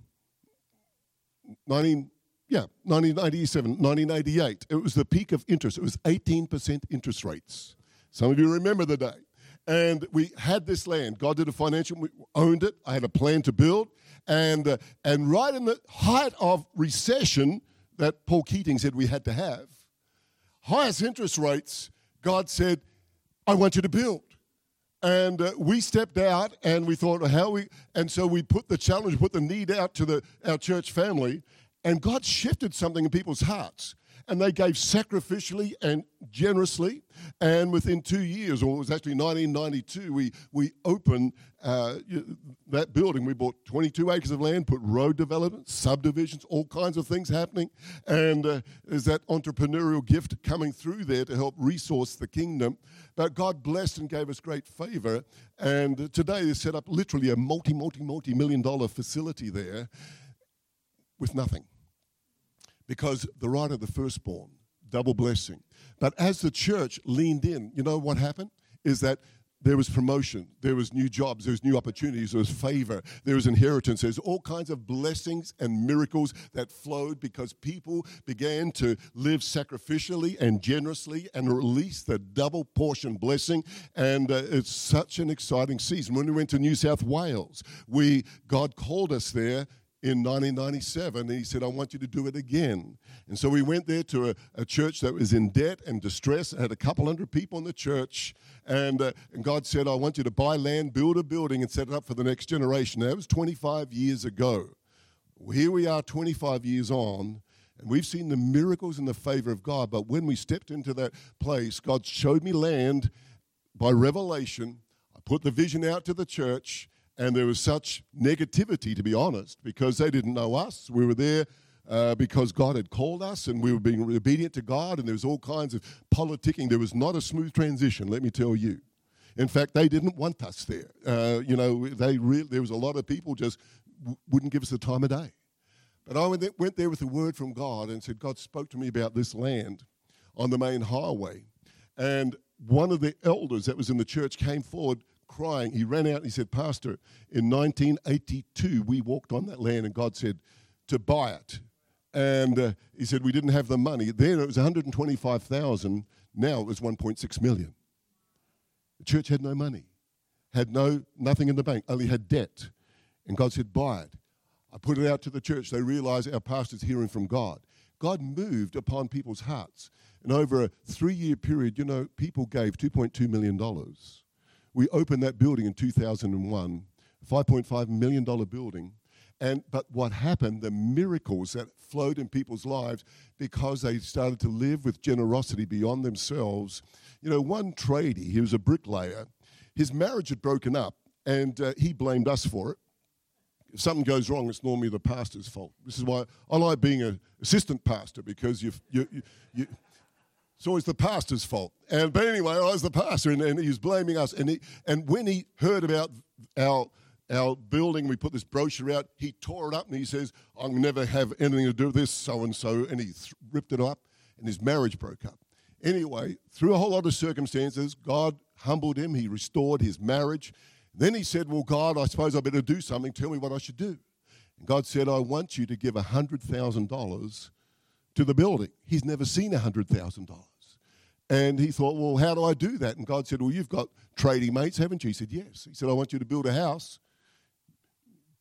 [1.66, 2.11] 19,
[2.49, 5.76] yeah, 1997, 1988, it was the peak of interest.
[5.78, 7.76] It was 18% interest rates.
[8.11, 9.19] Some of you remember the day.
[9.67, 11.19] And we had this land.
[11.19, 12.75] God did a financial, we owned it.
[12.85, 13.89] I had a plan to build.
[14.27, 17.61] And, uh, and right in the height of recession
[17.99, 19.67] that Paul Keating said we had to have,
[20.63, 21.91] highest interest rates,
[22.23, 22.81] God said,
[23.47, 24.23] I want you to build.
[25.03, 28.69] And uh, we stepped out and we thought, well, how we, and so we put
[28.69, 31.43] the challenge, put the need out to the, our church family,
[31.85, 33.95] and God shifted something in people's hearts
[34.31, 37.03] and they gave sacrificially and generously.
[37.41, 41.33] And within two years, or it was actually 1992, we, we opened
[41.64, 41.97] uh,
[42.68, 43.24] that building.
[43.24, 47.70] We bought 22 acres of land, put road development, subdivisions, all kinds of things happening.
[48.07, 52.78] And uh, there's that entrepreneurial gift coming through there to help resource the kingdom.
[53.16, 55.24] But God blessed and gave us great favor.
[55.59, 59.89] And today they set up literally a multi, multi, multi million dollar facility there
[61.18, 61.64] with nothing
[62.91, 64.51] because the right of the firstborn,
[64.88, 65.62] double blessing.
[66.01, 68.51] But as the church leaned in, you know what happened?
[68.84, 69.20] Is that
[69.62, 73.36] there was promotion, there was new jobs, there was new opportunities, there was favor, there
[73.36, 78.97] was inheritance, there's all kinds of blessings and miracles that flowed because people began to
[79.14, 83.62] live sacrificially and generously and release the double portion blessing.
[83.95, 86.16] And uh, it's such an exciting season.
[86.16, 89.68] When we went to New South Wales, we God called us there
[90.03, 92.96] in 1997 and he said, I want you to do it again.
[93.28, 96.53] And so we went there to a, a church that was in debt and distress,
[96.53, 98.34] had a couple hundred people in the church.
[98.66, 101.70] And, uh, and God said, I want you to buy land, build a building, and
[101.70, 103.01] set it up for the next generation.
[103.01, 104.70] Now, that was 25 years ago.
[105.53, 107.42] Here we are, 25 years on.
[107.78, 109.90] And we've seen the miracles and the favor of God.
[109.90, 113.11] But when we stepped into that place, God showed me land
[113.74, 114.80] by revelation.
[115.16, 116.89] I put the vision out to the church,
[117.21, 120.89] and there was such negativity, to be honest, because they didn't know us.
[120.91, 121.45] We were there
[121.87, 125.12] uh, because God had called us and we were being obedient to God, and there
[125.12, 126.71] was all kinds of politicking.
[126.71, 128.81] There was not a smooth transition, let me tell you.
[129.37, 130.91] In fact, they didn't want us there.
[131.07, 133.59] Uh, you know, they re- there was a lot of people just
[134.01, 135.31] w- wouldn't give us the time of day.
[136.07, 138.89] But I went there, with a word from God and said, God spoke to me
[138.89, 139.85] about this land
[140.39, 141.45] on the main highway.
[141.99, 142.35] And
[142.66, 145.72] one of the elders that was in the church came forward crying.
[145.72, 146.99] He ran out and he said, Pastor,
[147.31, 150.41] in 1982, we walked on that land and God said
[150.89, 151.61] to buy it.
[152.12, 154.11] And uh, he said, We didn't have the money.
[154.11, 156.05] Then it was 125,000.
[156.35, 157.74] Now it was 1.6 million.
[158.99, 159.85] The church had no money,
[160.53, 162.70] had no nothing in the bank, only had debt.
[163.26, 164.14] And God said, Buy it.
[164.72, 165.70] I put it out to the church.
[165.70, 167.61] They realized our pastor's hearing from God.
[168.01, 169.91] God moved upon people's hearts.
[170.24, 173.57] And over a three year period, you know, people gave $2.2 million
[174.75, 176.85] we opened that building in 2001,
[177.29, 178.93] $5.5 million building.
[179.41, 183.05] And, but what happened, the miracles that flowed in people's lives
[183.39, 186.83] because they started to live with generosity beyond themselves.
[187.23, 189.27] You know, one tradie, he was a bricklayer,
[189.75, 190.95] his marriage had broken up
[191.25, 192.79] and uh, he blamed us for it.
[193.73, 195.73] If something goes wrong, it's normally the pastor's fault.
[195.87, 199.23] This is why I like being an assistant pastor because you, you, you,
[199.55, 199.66] you
[200.61, 201.73] it's always the pastor's fault.
[201.89, 204.35] And but anyway, oh, I was the pastor, and, and he was blaming us.
[204.35, 206.11] And he, and when he heard about
[206.55, 206.91] our
[207.31, 209.07] our building, we put this brochure out.
[209.17, 212.11] He tore it up and he says, "I'll never have anything to do with this,
[212.11, 214.01] so and so." And he th- ripped it up,
[214.37, 215.39] and his marriage broke up.
[215.83, 219.15] Anyway, through a whole lot of circumstances, God humbled him.
[219.15, 220.53] He restored his marriage.
[220.95, 223.15] Then he said, "Well, God, I suppose I better do something.
[223.15, 223.97] Tell me what I should do."
[224.59, 227.51] And God said, "I want you to give a hundred thousand dollars
[228.15, 230.49] to the building." He's never seen a hundred thousand dollars.
[231.31, 232.97] And he thought, well, how do I do that?
[232.97, 235.09] And God said, well, you've got trading mates, haven't you?
[235.09, 235.64] He said, yes.
[235.64, 236.99] He said, I want you to build a house,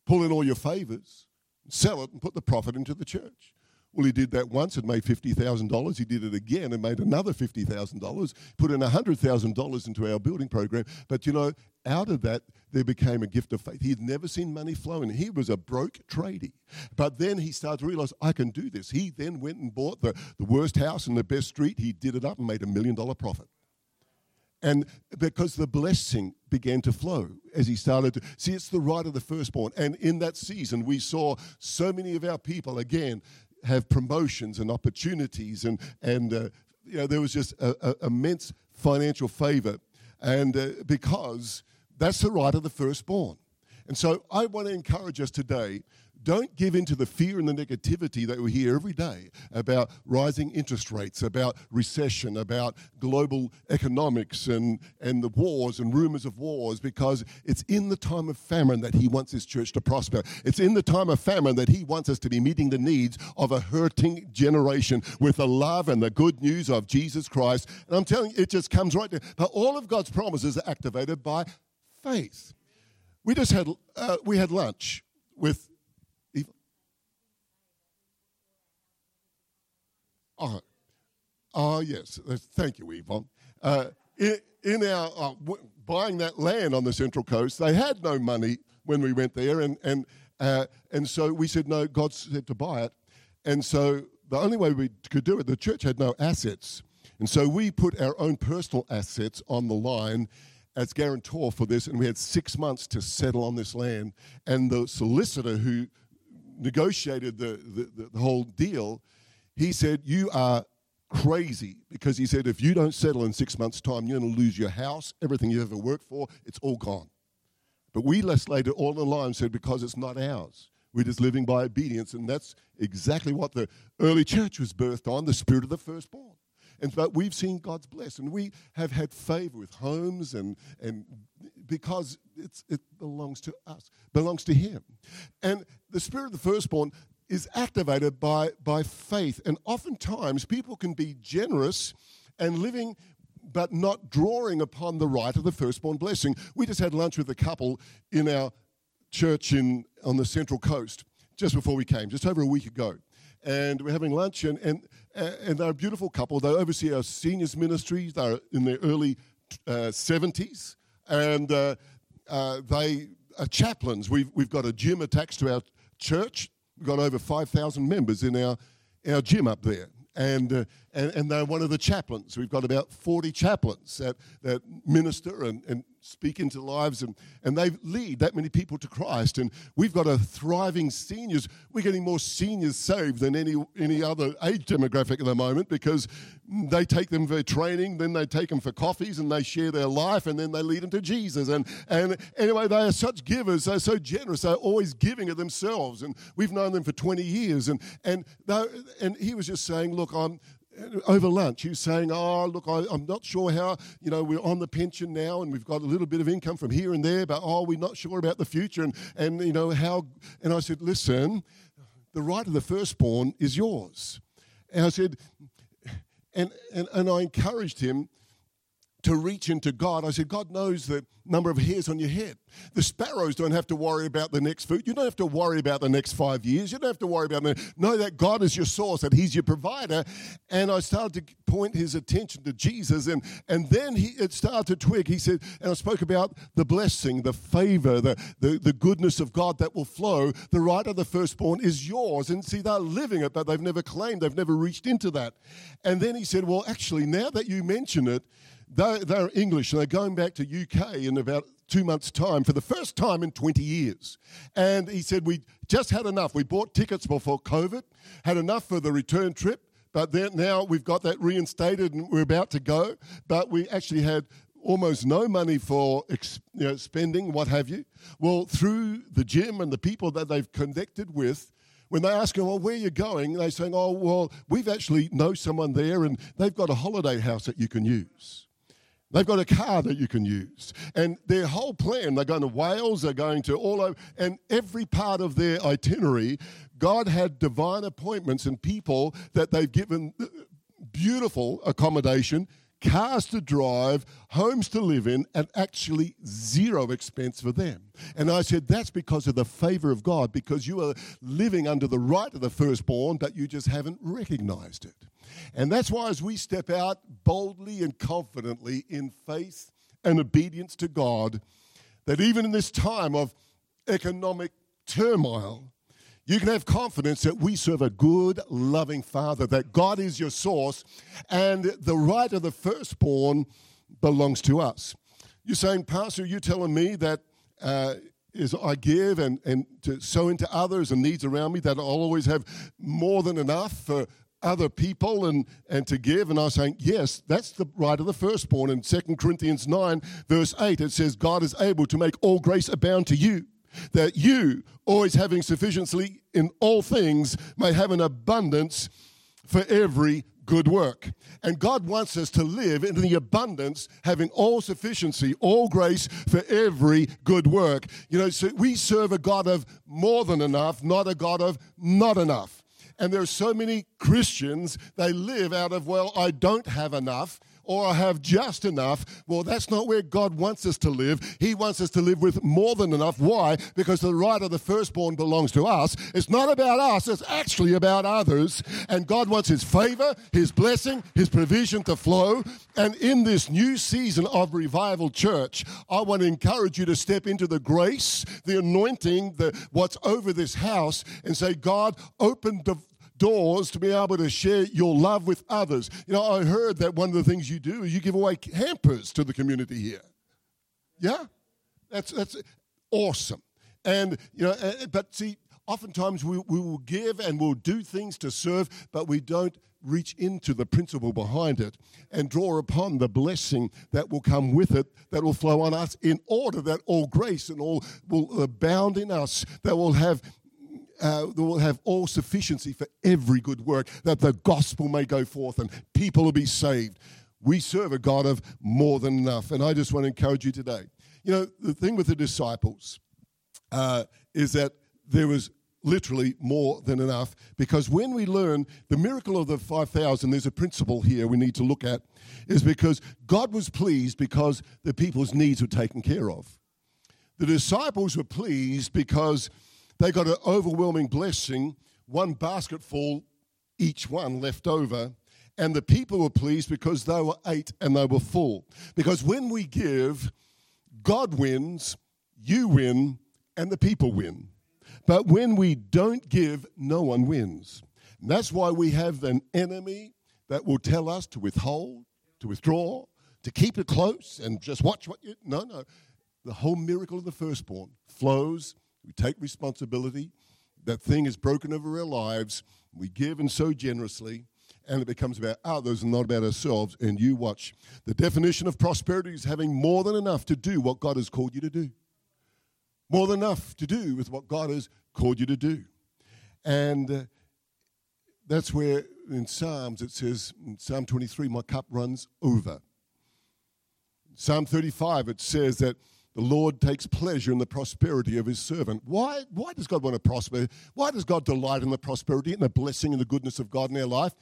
[0.06, 1.26] pull in all your favors,
[1.68, 3.54] sell it, and put the profit into the church.
[3.92, 5.98] Well, he did that once and made $50,000.
[5.98, 10.84] He did it again and made another $50,000, put in $100,000 into our building program.
[11.08, 11.52] But you know,
[11.84, 13.80] out of that, there became a gift of faith.
[13.80, 15.10] He had never seen money flowing.
[15.10, 16.52] He was a broke tradie.
[16.94, 18.90] But then he started to realize, I can do this.
[18.90, 21.80] He then went and bought the, the worst house in the best street.
[21.80, 23.48] He did it up and made a million dollar profit.
[24.62, 24.84] And
[25.18, 29.14] because the blessing began to flow as he started to see, it's the right of
[29.14, 29.72] the firstborn.
[29.76, 33.22] And in that season, we saw so many of our people, again,
[33.64, 36.48] have promotions and opportunities, and and uh,
[36.84, 39.78] you know there was just a, a immense financial favor,
[40.20, 41.62] and uh, because
[41.98, 43.36] that's the right of the firstborn.
[43.86, 45.82] And so I want to encourage us today
[46.22, 49.90] don't give in to the fear and the negativity that we hear every day about
[50.04, 56.38] rising interest rates, about recession, about global economics and, and the wars and rumors of
[56.38, 60.22] wars, because it's in the time of famine that he wants his church to prosper.
[60.44, 63.16] It's in the time of famine that he wants us to be meeting the needs
[63.36, 67.68] of a hurting generation with the love and the good news of Jesus Christ.
[67.88, 69.20] And I'm telling you, it just comes right there.
[69.36, 71.46] But all of God's promises are activated by
[72.02, 72.52] faith.
[73.24, 75.02] We just had uh, we had lunch
[75.34, 75.69] with.
[80.40, 80.60] Oh,
[81.54, 82.18] oh yes,
[82.54, 83.26] thank you, Yvonne.
[83.62, 83.86] Uh,
[84.16, 88.18] in, in, our uh, w- buying that land on the Central Coast, they had no
[88.18, 90.06] money when we went there, and and
[90.40, 91.86] uh, and so we said no.
[91.86, 92.92] God said to buy it,
[93.44, 96.82] and so the only way we could do it, the church had no assets,
[97.18, 100.28] and so we put our own personal assets on the line
[100.76, 104.12] as guarantor for this, and we had six months to settle on this land.
[104.46, 105.88] And the solicitor who
[106.58, 109.02] negotiated the, the, the, whole deal,
[109.60, 110.64] he said, You are
[111.10, 114.40] crazy because he said, If you don't settle in six months' time, you're going to
[114.40, 117.10] lose your house, everything you ever worked for, it's all gone.
[117.92, 120.70] But we it all in line said, Because it's not ours.
[120.92, 122.14] We're just living by obedience.
[122.14, 123.68] And that's exactly what the
[124.00, 126.36] early church was birthed on the spirit of the firstborn.
[126.80, 128.26] And but we've seen God's blessing.
[128.26, 131.04] And we have had favor with homes and and
[131.66, 134.82] because it's it belongs to us, belongs to Him.
[135.42, 136.92] And the spirit of the firstborn
[137.30, 139.40] is activated by by faith.
[139.46, 141.94] And oftentimes people can be generous
[142.38, 142.96] and living
[143.42, 146.36] but not drawing upon the right of the firstborn blessing.
[146.54, 147.80] We just had lunch with a couple
[148.12, 148.52] in our
[149.10, 151.04] church in on the Central Coast
[151.38, 152.98] just before we came, just over a week ago
[153.42, 156.40] and we're having lunch, and, and, and they're a beautiful couple.
[156.40, 158.10] They oversee our seniors ministry.
[158.14, 159.16] They're in their early
[159.66, 160.76] uh, 70s,
[161.08, 161.76] and uh,
[162.28, 163.08] uh, they
[163.38, 164.10] are chaplains.
[164.10, 165.62] We've, we've got a gym attached to our
[165.98, 166.50] church.
[166.82, 168.56] Got over 5,000 members in our,
[169.08, 169.86] our gym up there.
[170.16, 172.36] And, uh, and, and, they're one of the chaplains.
[172.36, 177.14] We've got about 40 chaplains that, that minister and, and speak into lives and,
[177.44, 179.38] and they lead that many people to Christ.
[179.38, 181.46] And we've got a thriving seniors.
[181.72, 186.08] We're getting more seniors saved than any, any other age demographic at the moment because
[186.48, 189.86] they take them for training, then they take them for coffees and they share their
[189.86, 191.48] life and then they lead them to Jesus.
[191.48, 193.64] And, and anyway, they are such givers.
[193.64, 194.42] They're so generous.
[194.42, 196.02] They're always giving of themselves.
[196.02, 197.68] And we've known them for 20 years.
[197.68, 198.24] And, and,
[199.00, 200.40] and he was just saying, look, I'm,
[201.06, 203.76] over lunch, he was saying, "Oh, look, I, am not sure how.
[204.00, 206.56] You know, we're on the pension now, and we've got a little bit of income
[206.56, 209.52] from here and there, but oh, we're not sure about the future, and and you
[209.52, 210.06] know how."
[210.42, 211.42] And I said, "Listen,
[212.12, 214.20] the right of the firstborn is yours."
[214.72, 215.16] And I said,
[216.34, 218.08] and and and I encouraged him
[219.02, 220.04] to reach into God.
[220.04, 222.36] I said, God knows the number of hairs on your head.
[222.74, 224.86] The sparrows don't have to worry about the next food.
[224.86, 226.72] You don't have to worry about the next five years.
[226.72, 229.34] You don't have to worry about the know that God is your source, that He's
[229.34, 230.04] your provider.
[230.50, 234.66] And I started to point his attention to Jesus, and and then he it started
[234.68, 235.08] to twig.
[235.08, 239.32] He said, and I spoke about the blessing, the favor, the, the, the goodness of
[239.32, 240.32] God that will flow.
[240.50, 242.30] The right of the firstborn is yours.
[242.30, 245.34] And see, they're living it, but they've never claimed, they've never reached into that.
[245.84, 248.22] And then he said, Well, actually, now that you mention it,
[248.74, 252.60] they're, they're English they're going back to UK in about two months' time for the
[252.60, 254.18] first time in 20 years.
[254.56, 256.34] And he said, We just had enough.
[256.34, 257.82] We bought tickets before COVID,
[258.24, 259.62] had enough for the return trip,
[259.92, 262.96] but then now we've got that reinstated and we're about to go.
[263.28, 264.26] But we actually had
[264.62, 266.16] almost no money for you
[266.54, 267.84] know, spending, what have you.
[268.18, 271.50] Well, through the gym and the people that they've connected with,
[271.88, 273.32] when they ask them, well, where are you going?
[273.32, 277.46] They're saying, oh, well, we've actually know someone there and they've got a holiday house
[277.46, 278.46] that you can use.
[279.12, 280.72] They've got a car that you can use.
[280.94, 284.86] And their whole plan, they're going to Wales, they're going to all over, and every
[284.86, 286.38] part of their itinerary,
[286.78, 290.26] God had divine appointments and people that they've given uh,
[290.92, 292.46] beautiful accommodation,
[292.80, 297.92] cars to drive, homes to live in, and actually zero expense for them.
[298.16, 301.86] And I said, that's because of the favor of God, because you are living under
[301.86, 304.94] the right of the firstborn, but you just haven't recognized it.
[305.54, 309.70] And that's why, as we step out boldly and confidently in faith
[310.04, 311.40] and obedience to God,
[312.06, 313.34] that even in this time of
[313.86, 314.52] economic
[314.86, 315.70] turmoil,
[316.26, 320.30] you can have confidence that we serve a good, loving Father, that God is your
[320.30, 320.84] source,
[321.28, 323.46] and the right of the firstborn
[324.00, 324.94] belongs to us.
[325.44, 327.20] You're saying, Pastor, you're telling me that
[327.60, 327.94] uh,
[328.62, 332.26] I give and, and to sow into others and needs around me, that I'll always
[332.26, 332.44] have
[332.78, 334.06] more than enough for
[334.42, 336.30] other people and, and to give.
[336.30, 338.70] And I was saying, yes, that's the right of the firstborn.
[338.70, 342.68] In 2 Corinthians 9, verse 8, it says, God is able to make all grace
[342.68, 343.46] abound to you
[343.92, 348.88] that you, always having sufficiency in all things, may have an abundance
[349.46, 351.10] for every good work.
[351.44, 356.42] And God wants us to live in the abundance, having all sufficiency, all grace for
[356.48, 357.86] every good work.
[358.08, 361.56] You know, so we serve a God of more than enough, not a God of
[361.78, 362.62] not enough.
[362.98, 367.40] And there are so many Christians, they live out of, well, I don't have enough
[367.70, 369.22] or I have just enough.
[369.28, 371.20] Well, that's not where God wants us to live.
[371.38, 373.20] He wants us to live with more than enough.
[373.20, 373.58] Why?
[373.76, 375.94] Because the right of the firstborn belongs to us.
[376.12, 378.60] It's not about us, it's actually about others.
[378.88, 382.42] And God wants His favor, His blessing, His provision to flow.
[382.76, 387.28] And in this new season of revival church, I want to encourage you to step
[387.28, 392.74] into the grace, the anointing, the what's over this house, and say, God, open the
[393.20, 395.88] doors to be able to share your love with others.
[396.08, 398.38] You know, I heard that one of the things you do is you give away
[398.52, 400.02] hampers to the community here.
[400.98, 401.24] Yeah?
[401.90, 402.36] That's, that's
[402.90, 403.42] awesome.
[403.84, 407.82] And, you know, eh, eh, but see, oftentimes we, we will give and we'll do
[407.82, 411.76] things to serve, but we don't reach into the principle behind it
[412.10, 415.96] and draw upon the blessing that will come with it, that will flow on us,
[416.02, 420.20] in order that all grace and all will abound in us, that will have
[421.00, 425.58] uh, will have all sufficiency for every good work, that the gospel may go forth
[425.58, 426.98] and people will be saved.
[427.42, 429.50] We serve a God of more than enough.
[429.50, 430.82] And I just want to encourage you today.
[431.22, 433.00] You know, the thing with the disciples
[433.72, 434.72] uh, is that
[435.08, 435.50] there was
[435.82, 440.50] literally more than enough because when we learn the miracle of the 5,000, there's a
[440.50, 442.02] principle here we need to look at,
[442.48, 446.58] is because God was pleased because the people's needs were taken care of.
[447.38, 449.48] The disciples were pleased because
[450.00, 451.76] they got an overwhelming blessing,
[452.06, 453.22] one basketful
[453.78, 455.12] each one left over.
[455.58, 458.66] And the people were pleased because they were ate and they were full.
[458.94, 460.32] Because when we give,
[461.02, 461.98] God wins,
[462.36, 463.18] you win,
[463.58, 464.48] and the people win.
[465.06, 467.82] But when we don't give, no one wins.
[468.22, 470.14] And that's why we have an enemy
[470.48, 472.04] that will tell us to withhold,
[472.40, 473.04] to withdraw,
[473.42, 475.34] to keep it close and just watch what you.
[475.44, 475.84] No, no.
[476.44, 478.74] The whole miracle of the firstborn flows
[479.04, 480.30] we take responsibility.
[480.84, 482.62] That thing is broken over our lives.
[482.94, 484.46] We give and so generously,
[484.88, 486.96] and it becomes about others and not about ourselves.
[487.00, 487.74] And you watch.
[488.06, 491.54] The definition of prosperity is having more than enough to do what God has called
[491.54, 491.90] you to do.
[493.10, 495.84] More than enough to do with what God has called you to do.
[496.64, 497.22] And uh,
[498.46, 502.80] that's where in Psalms it says, in Psalm 23, my cup runs over.
[504.34, 505.96] Psalm 35, it says that
[506.40, 509.02] the Lord takes pleasure in the prosperity of his servant.
[509.04, 510.68] Why, why does God want to prosper?
[510.94, 513.90] Why does God delight in the prosperity and the blessing and the goodness of God
[513.90, 514.32] in our life?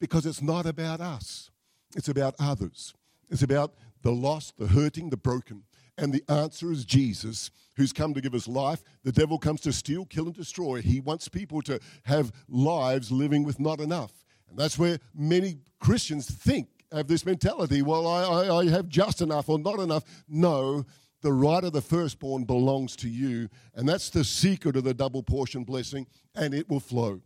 [0.00, 1.52] Because it's not about us,
[1.94, 2.94] it's about others.
[3.30, 5.62] It's about the lost, the hurting, the broken.
[5.96, 8.82] And the answer is Jesus, who's come to give us life.
[9.04, 10.82] The devil comes to steal, kill, and destroy.
[10.82, 14.12] He wants people to have lives living with not enough.
[14.48, 19.20] And that's where many Christians think, have this mentality well, I, I, I have just
[19.20, 20.04] enough or not enough.
[20.28, 20.84] No,
[21.22, 23.48] the right of the firstborn belongs to you.
[23.74, 27.20] And that's the secret of the double portion blessing, and it will flow.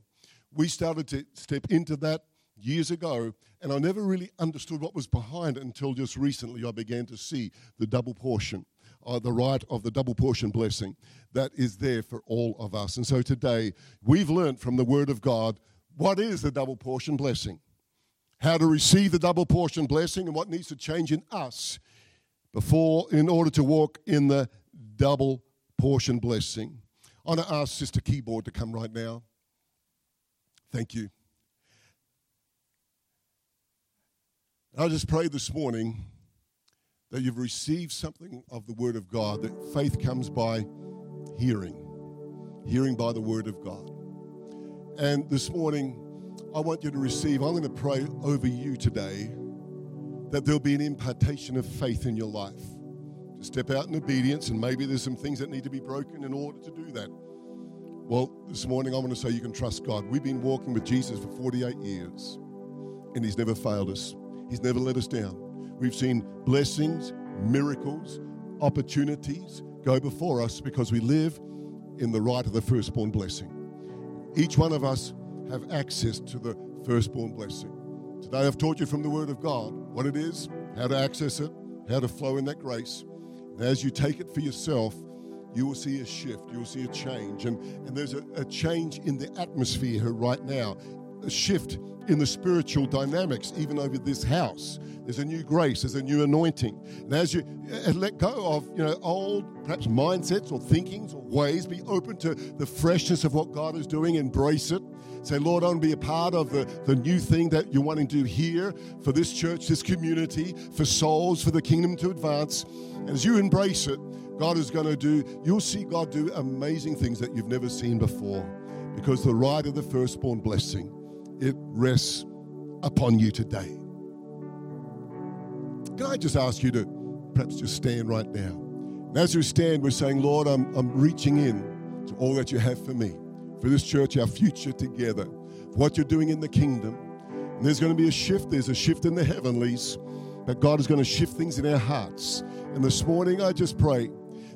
[0.52, 2.22] We started to step into that
[2.56, 3.32] years ago,
[3.62, 7.16] and I never really understood what was behind it until just recently I began to
[7.16, 8.64] see the double portion,
[9.06, 10.96] uh, the right of the double portion blessing
[11.32, 12.96] that is there for all of us.
[12.96, 13.72] And so today,
[14.02, 15.60] we've learned from the Word of God
[15.96, 17.60] what is the double portion blessing,
[18.38, 21.78] how to receive the double portion blessing, and what needs to change in us
[22.52, 24.48] before in order to walk in the
[24.96, 25.42] double
[25.78, 26.78] portion blessing.
[27.24, 29.22] I want to ask Sister Keyboard to come right now.
[30.72, 31.10] Thank you.
[34.78, 36.04] I just pray this morning
[37.10, 40.64] that you've received something of the Word of God, that faith comes by
[41.38, 41.74] hearing,
[42.66, 43.90] hearing by the Word of God.
[44.98, 45.96] And this morning,
[46.54, 49.30] I want you to receive, I'm going to pray over you today
[50.30, 52.62] that there'll be an impartation of faith in your life.
[53.38, 56.24] To step out in obedience, and maybe there's some things that need to be broken
[56.24, 57.08] in order to do that.
[57.10, 60.04] Well, this morning I want to say you can trust God.
[60.04, 62.38] We've been walking with Jesus for 48 years,
[63.14, 64.14] and He's never failed us,
[64.48, 65.36] He's never let us down.
[65.78, 67.12] We've seen blessings,
[67.42, 68.20] miracles,
[68.60, 71.38] opportunities go before us because we live
[71.98, 73.56] in the right of the firstborn blessing.
[74.36, 75.14] Each one of us
[75.50, 77.72] have access to the firstborn blessing.
[78.22, 81.40] Today I've taught you from the Word of God what it is, how to access
[81.40, 81.50] it,
[81.88, 83.04] how to flow in that grace.
[83.56, 84.94] And as you take it for yourself,
[85.54, 87.44] you will see a shift, you will see a change.
[87.44, 90.76] And, and there's a, a change in the atmosphere here right now,
[91.22, 91.78] a shift
[92.10, 94.78] in the spiritual dynamics, even over this house.
[95.04, 96.78] There's a new grace, there's a new anointing.
[97.04, 97.44] And as you
[97.94, 102.34] let go of you know old perhaps mindsets or thinkings or ways, be open to
[102.34, 104.82] the freshness of what God is doing, embrace it.
[105.22, 107.82] Say, Lord, I want to be a part of the, the new thing that you're
[107.82, 112.10] wanting to do here for this church, this community, for souls, for the kingdom to
[112.10, 112.64] advance.
[112.94, 114.00] And as you embrace it,
[114.38, 117.98] God is going to do, you'll see God do amazing things that you've never seen
[117.98, 118.42] before.
[118.96, 120.90] Because the right of the firstborn blessing,
[121.40, 122.24] it rests
[122.82, 123.76] upon you today.
[125.96, 126.86] Can I just ask you to
[127.34, 128.58] perhaps just stand right now?
[129.08, 132.58] And as you stand, we're saying, Lord, I'm, I'm reaching in to all that you
[132.58, 133.14] have for me,
[133.60, 136.96] for this church, our future together, for what you're doing in the kingdom.
[137.30, 139.98] And there's going to be a shift, there's a shift in the heavenlies,
[140.46, 142.42] that God is going to shift things in our hearts.
[142.74, 144.10] And this morning, I just pray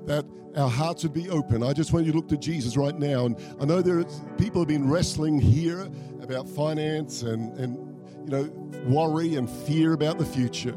[0.07, 0.25] that
[0.57, 1.63] our hearts would be open.
[1.63, 3.27] I just want you to look to Jesus right now.
[3.27, 4.05] And I know there are
[4.39, 5.89] people have been wrestling here
[6.23, 7.77] about finance and, and
[8.25, 8.43] you know,
[8.87, 10.77] worry and fear about the future.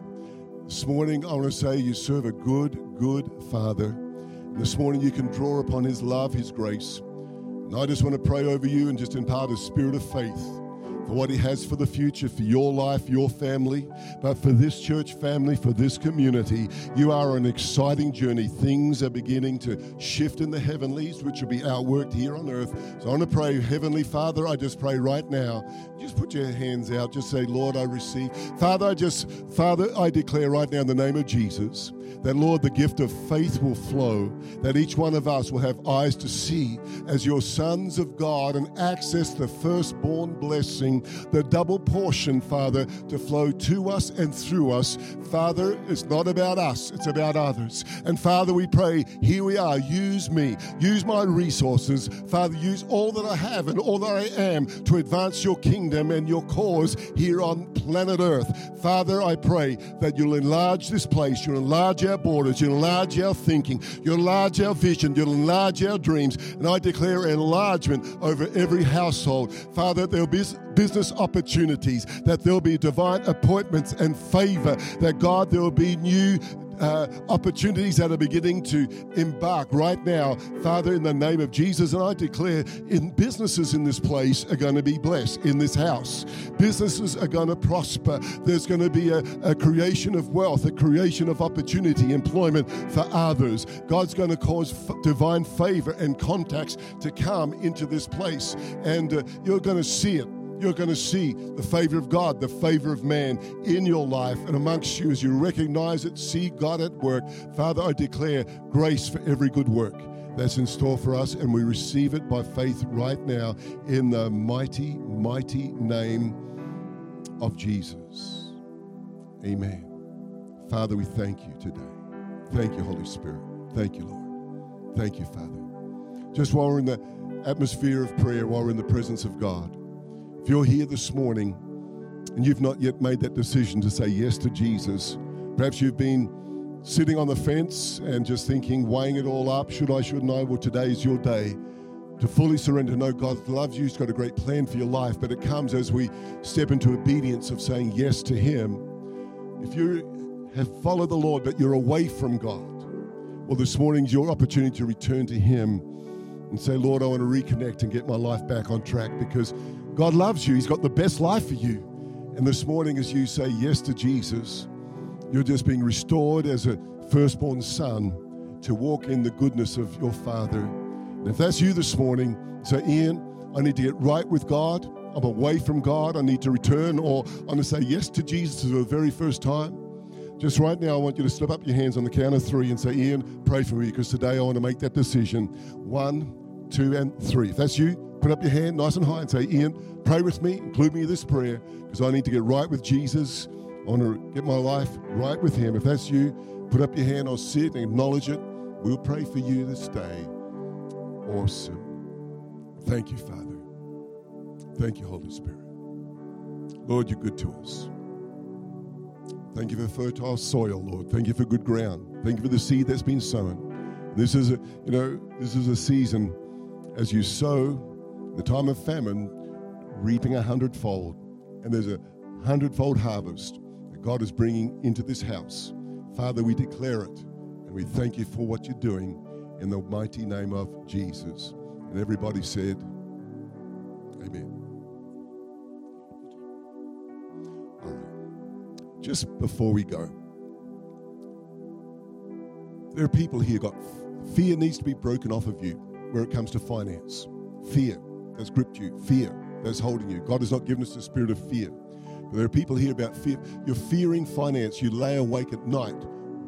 [0.66, 3.90] This morning, I want to say you serve a good, good Father.
[3.90, 7.00] And this morning, you can draw upon His love, His grace.
[7.00, 10.62] And I just want to pray over you and just impart a spirit of faith
[11.08, 13.88] for what He has for the future, for your life, your family,
[14.22, 16.68] but for this church family, for this community.
[16.96, 18.48] You are on an exciting journey.
[18.48, 22.72] Things are beginning to shift in the heavenlies, which will be outworked here on earth.
[23.02, 25.66] So I want to pray, Heavenly Father, I just pray right now.
[26.00, 27.14] Just put your hands out.
[27.14, 28.32] Just say, Lord, I receive.
[28.60, 31.94] Father, I just, Father, I declare right now in the name of Jesus
[32.24, 34.30] that, Lord, the gift of faith will flow,
[34.62, 38.56] that each one of us will have eyes to see as your sons of God
[38.56, 44.72] and access the firstborn blessing, the double portion, Father, to flow to us and through
[44.72, 44.98] us.
[45.32, 47.84] Father, it's not about us, it's about others.
[48.06, 52.10] And Father, we pray, here we are, use me, use my resources.
[52.28, 56.12] Father, use all that I have and all that I am to advance your kingdom
[56.12, 58.82] and your cause here on planet Earth.
[58.82, 63.34] Father, I pray that you'll enlarge this place, you'll enlarge our borders, you'll enlarge our
[63.34, 66.38] thinking, you'll enlarge our vision, you'll enlarge our dreams.
[66.54, 69.54] And I declare enlargement over every household.
[69.54, 70.44] Father, there'll be
[70.76, 76.40] business opportunities, that there'll be divine appointments and favor, that God, there will be new
[76.80, 81.94] uh, opportunities that are beginning to embark right now, Father, in the name of Jesus.
[81.94, 85.76] And I declare in businesses in this place are going to be blessed in this
[85.76, 86.26] house.
[86.58, 88.20] Businesses are going to prosper.
[88.44, 93.08] There's going to be a, a creation of wealth, a creation of opportunity, employment for
[93.12, 93.66] others.
[93.88, 98.56] God's going to cause f- divine favor and contacts to come into this place.
[98.84, 100.28] And uh, you're going to see it
[100.60, 104.38] you're going to see the favor of God, the favor of man in your life
[104.48, 107.24] and amongst you as you recognize it, see God at work.
[107.56, 109.96] Father, I declare grace for every good work
[110.36, 113.56] that's in store for us, and we receive it by faith right now
[113.88, 116.36] in the mighty, mighty name
[117.42, 118.52] of Jesus.
[119.46, 119.86] Amen.
[120.70, 121.80] Father, we thank you today.
[122.54, 123.42] Thank you, Holy Spirit.
[123.74, 124.98] Thank you, Lord.
[124.98, 126.34] Thank you, Father.
[126.34, 127.02] Just while we're in the
[127.46, 129.77] atmosphere of prayer, while we're in the presence of God,
[130.48, 131.54] if you're here this morning
[132.38, 135.18] and you've not yet made that decision to say yes to Jesus,
[135.58, 139.92] perhaps you've been sitting on the fence and just thinking, weighing it all up, should
[139.92, 140.44] I, shouldn't I?
[140.44, 141.58] Well, today is your day
[142.22, 142.96] to fully surrender.
[142.96, 145.74] Know God loves you, He's got a great plan for your life, but it comes
[145.74, 146.10] as we
[146.44, 148.76] step into obedience of saying yes to Him.
[149.62, 152.86] If you have followed the Lord, but you're away from God,
[153.48, 155.82] well, this morning's your opportunity to return to Him
[156.52, 159.54] and say, Lord, I want to reconnect and get my life back on track because
[159.98, 160.54] God loves you.
[160.54, 161.84] He's got the best life for you.
[162.38, 164.68] And this morning, as you say yes to Jesus,
[165.32, 166.78] you're just being restored as a
[167.10, 170.60] firstborn son to walk in the goodness of your Father.
[170.60, 174.86] And if that's you this morning, say, Ian, I need to get right with God.
[175.16, 176.16] I'm away from God.
[176.16, 179.10] I need to return, or I want to say yes to Jesus for the very
[179.10, 179.76] first time.
[180.38, 182.46] Just right now, I want you to slip up your hands on the count of
[182.46, 185.48] three and say, Ian, pray for me because today I want to make that decision.
[185.74, 187.50] One, two, and three.
[187.50, 190.42] If that's you, Put up your hand nice and high and say, Ian, pray with
[190.42, 193.48] me, include me in this prayer, because I need to get right with Jesus.
[193.88, 195.76] I want to get my life right with Him.
[195.76, 198.40] If that's you, put up your hand, I'll see it and acknowledge it.
[198.42, 200.28] We'll pray for you this day.
[201.30, 202.76] Awesome.
[202.86, 203.58] Thank you, Father.
[204.78, 205.60] Thank you, Holy Spirit.
[206.88, 207.90] Lord, you're good to us.
[209.56, 211.10] Thank you for fertile soil, Lord.
[211.10, 212.24] Thank you for good ground.
[212.24, 214.14] Thank you for the seed that's been sown.
[214.16, 216.34] This is a, you know, this is a season
[216.98, 217.80] as you sow
[218.32, 219.30] in the time of famine,
[219.98, 221.16] reaping a hundredfold.
[221.64, 222.00] And there's a
[222.44, 223.60] hundredfold harvest
[223.92, 225.74] that God is bringing into this house.
[226.16, 229.24] Father, we declare it and we thank you for what you're doing
[229.62, 231.54] in the mighty name of Jesus.
[231.92, 232.78] And everybody said,
[234.26, 234.54] Amen.
[239.02, 240.12] just before we go,
[242.94, 243.76] there are people here got
[244.36, 247.28] fear needs to be broken off of you where it comes to finance.
[247.72, 247.98] Fear
[248.38, 249.34] that's gripped you, fear
[249.64, 250.20] that's holding you.
[250.20, 251.70] God has not given us the spirit of fear.
[251.70, 253.40] But there are people here about fear.
[253.66, 254.82] You're fearing finance.
[254.82, 255.96] You lay awake at night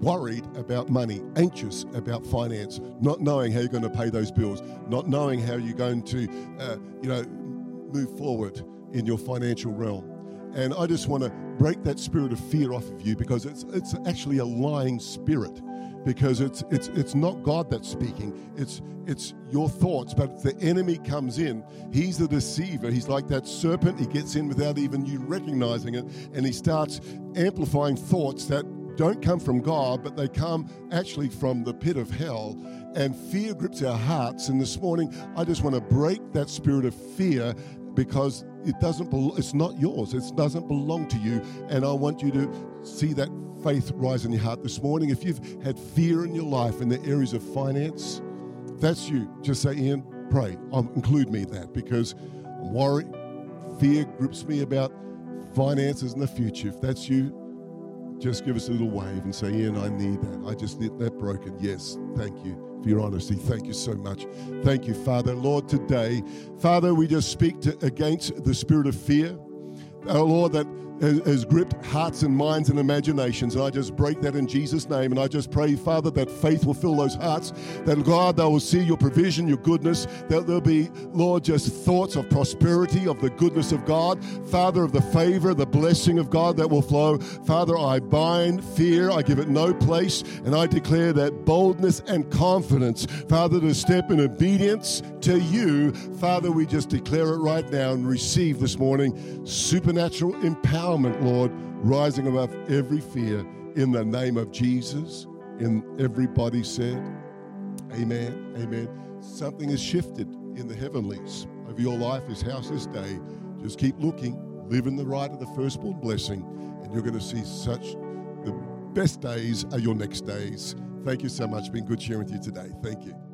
[0.01, 4.61] worried about money, anxious about finance, not knowing how you're going to pay those bills,
[4.87, 6.27] not knowing how you're going to,
[6.59, 8.61] uh, you know, move forward
[8.93, 10.05] in your financial realm.
[10.53, 13.63] And I just want to break that spirit of fear off of you because it's
[13.73, 15.61] it's actually a lying spirit.
[16.05, 18.51] Because it's it's it's not God that's speaking.
[18.55, 21.63] It's it's your thoughts, but the enemy comes in.
[21.91, 22.91] He's the deceiver.
[22.91, 23.99] He's like that serpent.
[23.99, 27.01] He gets in without even you recognizing it, and he starts
[27.35, 32.11] amplifying thoughts that don't come from God, but they come actually from the pit of
[32.11, 32.57] hell.
[32.95, 34.49] And fear grips our hearts.
[34.49, 37.55] And this morning, I just want to break that spirit of fear
[37.93, 42.21] because it doesn't belo- it's not yours it doesn't belong to you and i want
[42.21, 42.49] you to
[42.83, 43.29] see that
[43.63, 46.89] faith rise in your heart this morning if you've had fear in your life in
[46.89, 48.21] the areas of finance
[48.79, 53.07] that's you just say ian pray I'll include me in that because i'm worried
[53.79, 54.93] fear grips me about
[55.55, 57.35] finances in the future if that's you
[58.19, 60.45] just give us a little wave and say, Ian, I need that.
[60.45, 61.55] I just need that broken.
[61.59, 63.35] Yes, thank you for your honesty.
[63.35, 64.27] Thank you so much.
[64.63, 65.33] Thank you, Father.
[65.33, 66.21] Lord, today,
[66.59, 69.37] Father, we just speak to, against the spirit of fear.
[70.07, 70.67] Oh, Lord, that
[71.01, 73.55] has, gripped hearts and minds and imaginations.
[73.55, 75.11] And I just break that in Jesus' name.
[75.11, 77.53] And I just pray, Father, that faith will fill those hearts,
[77.85, 82.15] that God, they will see your provision, your goodness, that there'll be, Lord, just thoughts
[82.15, 86.57] of prosperity, of the goodness of God, Father, of the favor, the blessing of God
[86.57, 87.17] that will flow.
[87.17, 92.29] Father, I bind fear, I give it no place, and I declare that boldness and
[92.31, 95.91] confidence, Father, to step in obedience to you.
[95.91, 101.51] Father, we just declare it right now and receive this morning supernatural empowerment, Lord,
[101.83, 105.25] rising above every fear in the name of Jesus.
[105.59, 106.97] And everybody said,
[107.93, 108.53] Amen.
[108.57, 108.87] Amen.
[109.21, 113.19] Something has shifted in the heavenlies over your life, this house, this day.
[113.61, 114.37] Just keep looking,
[114.69, 116.43] live in the right of the firstborn blessing,
[116.83, 117.93] and you're going to see such
[118.45, 118.51] the
[118.93, 120.75] best days are your next days.
[121.03, 121.71] Thank you so much.
[121.71, 122.71] Been good sharing with you today.
[122.81, 123.28] Thank you.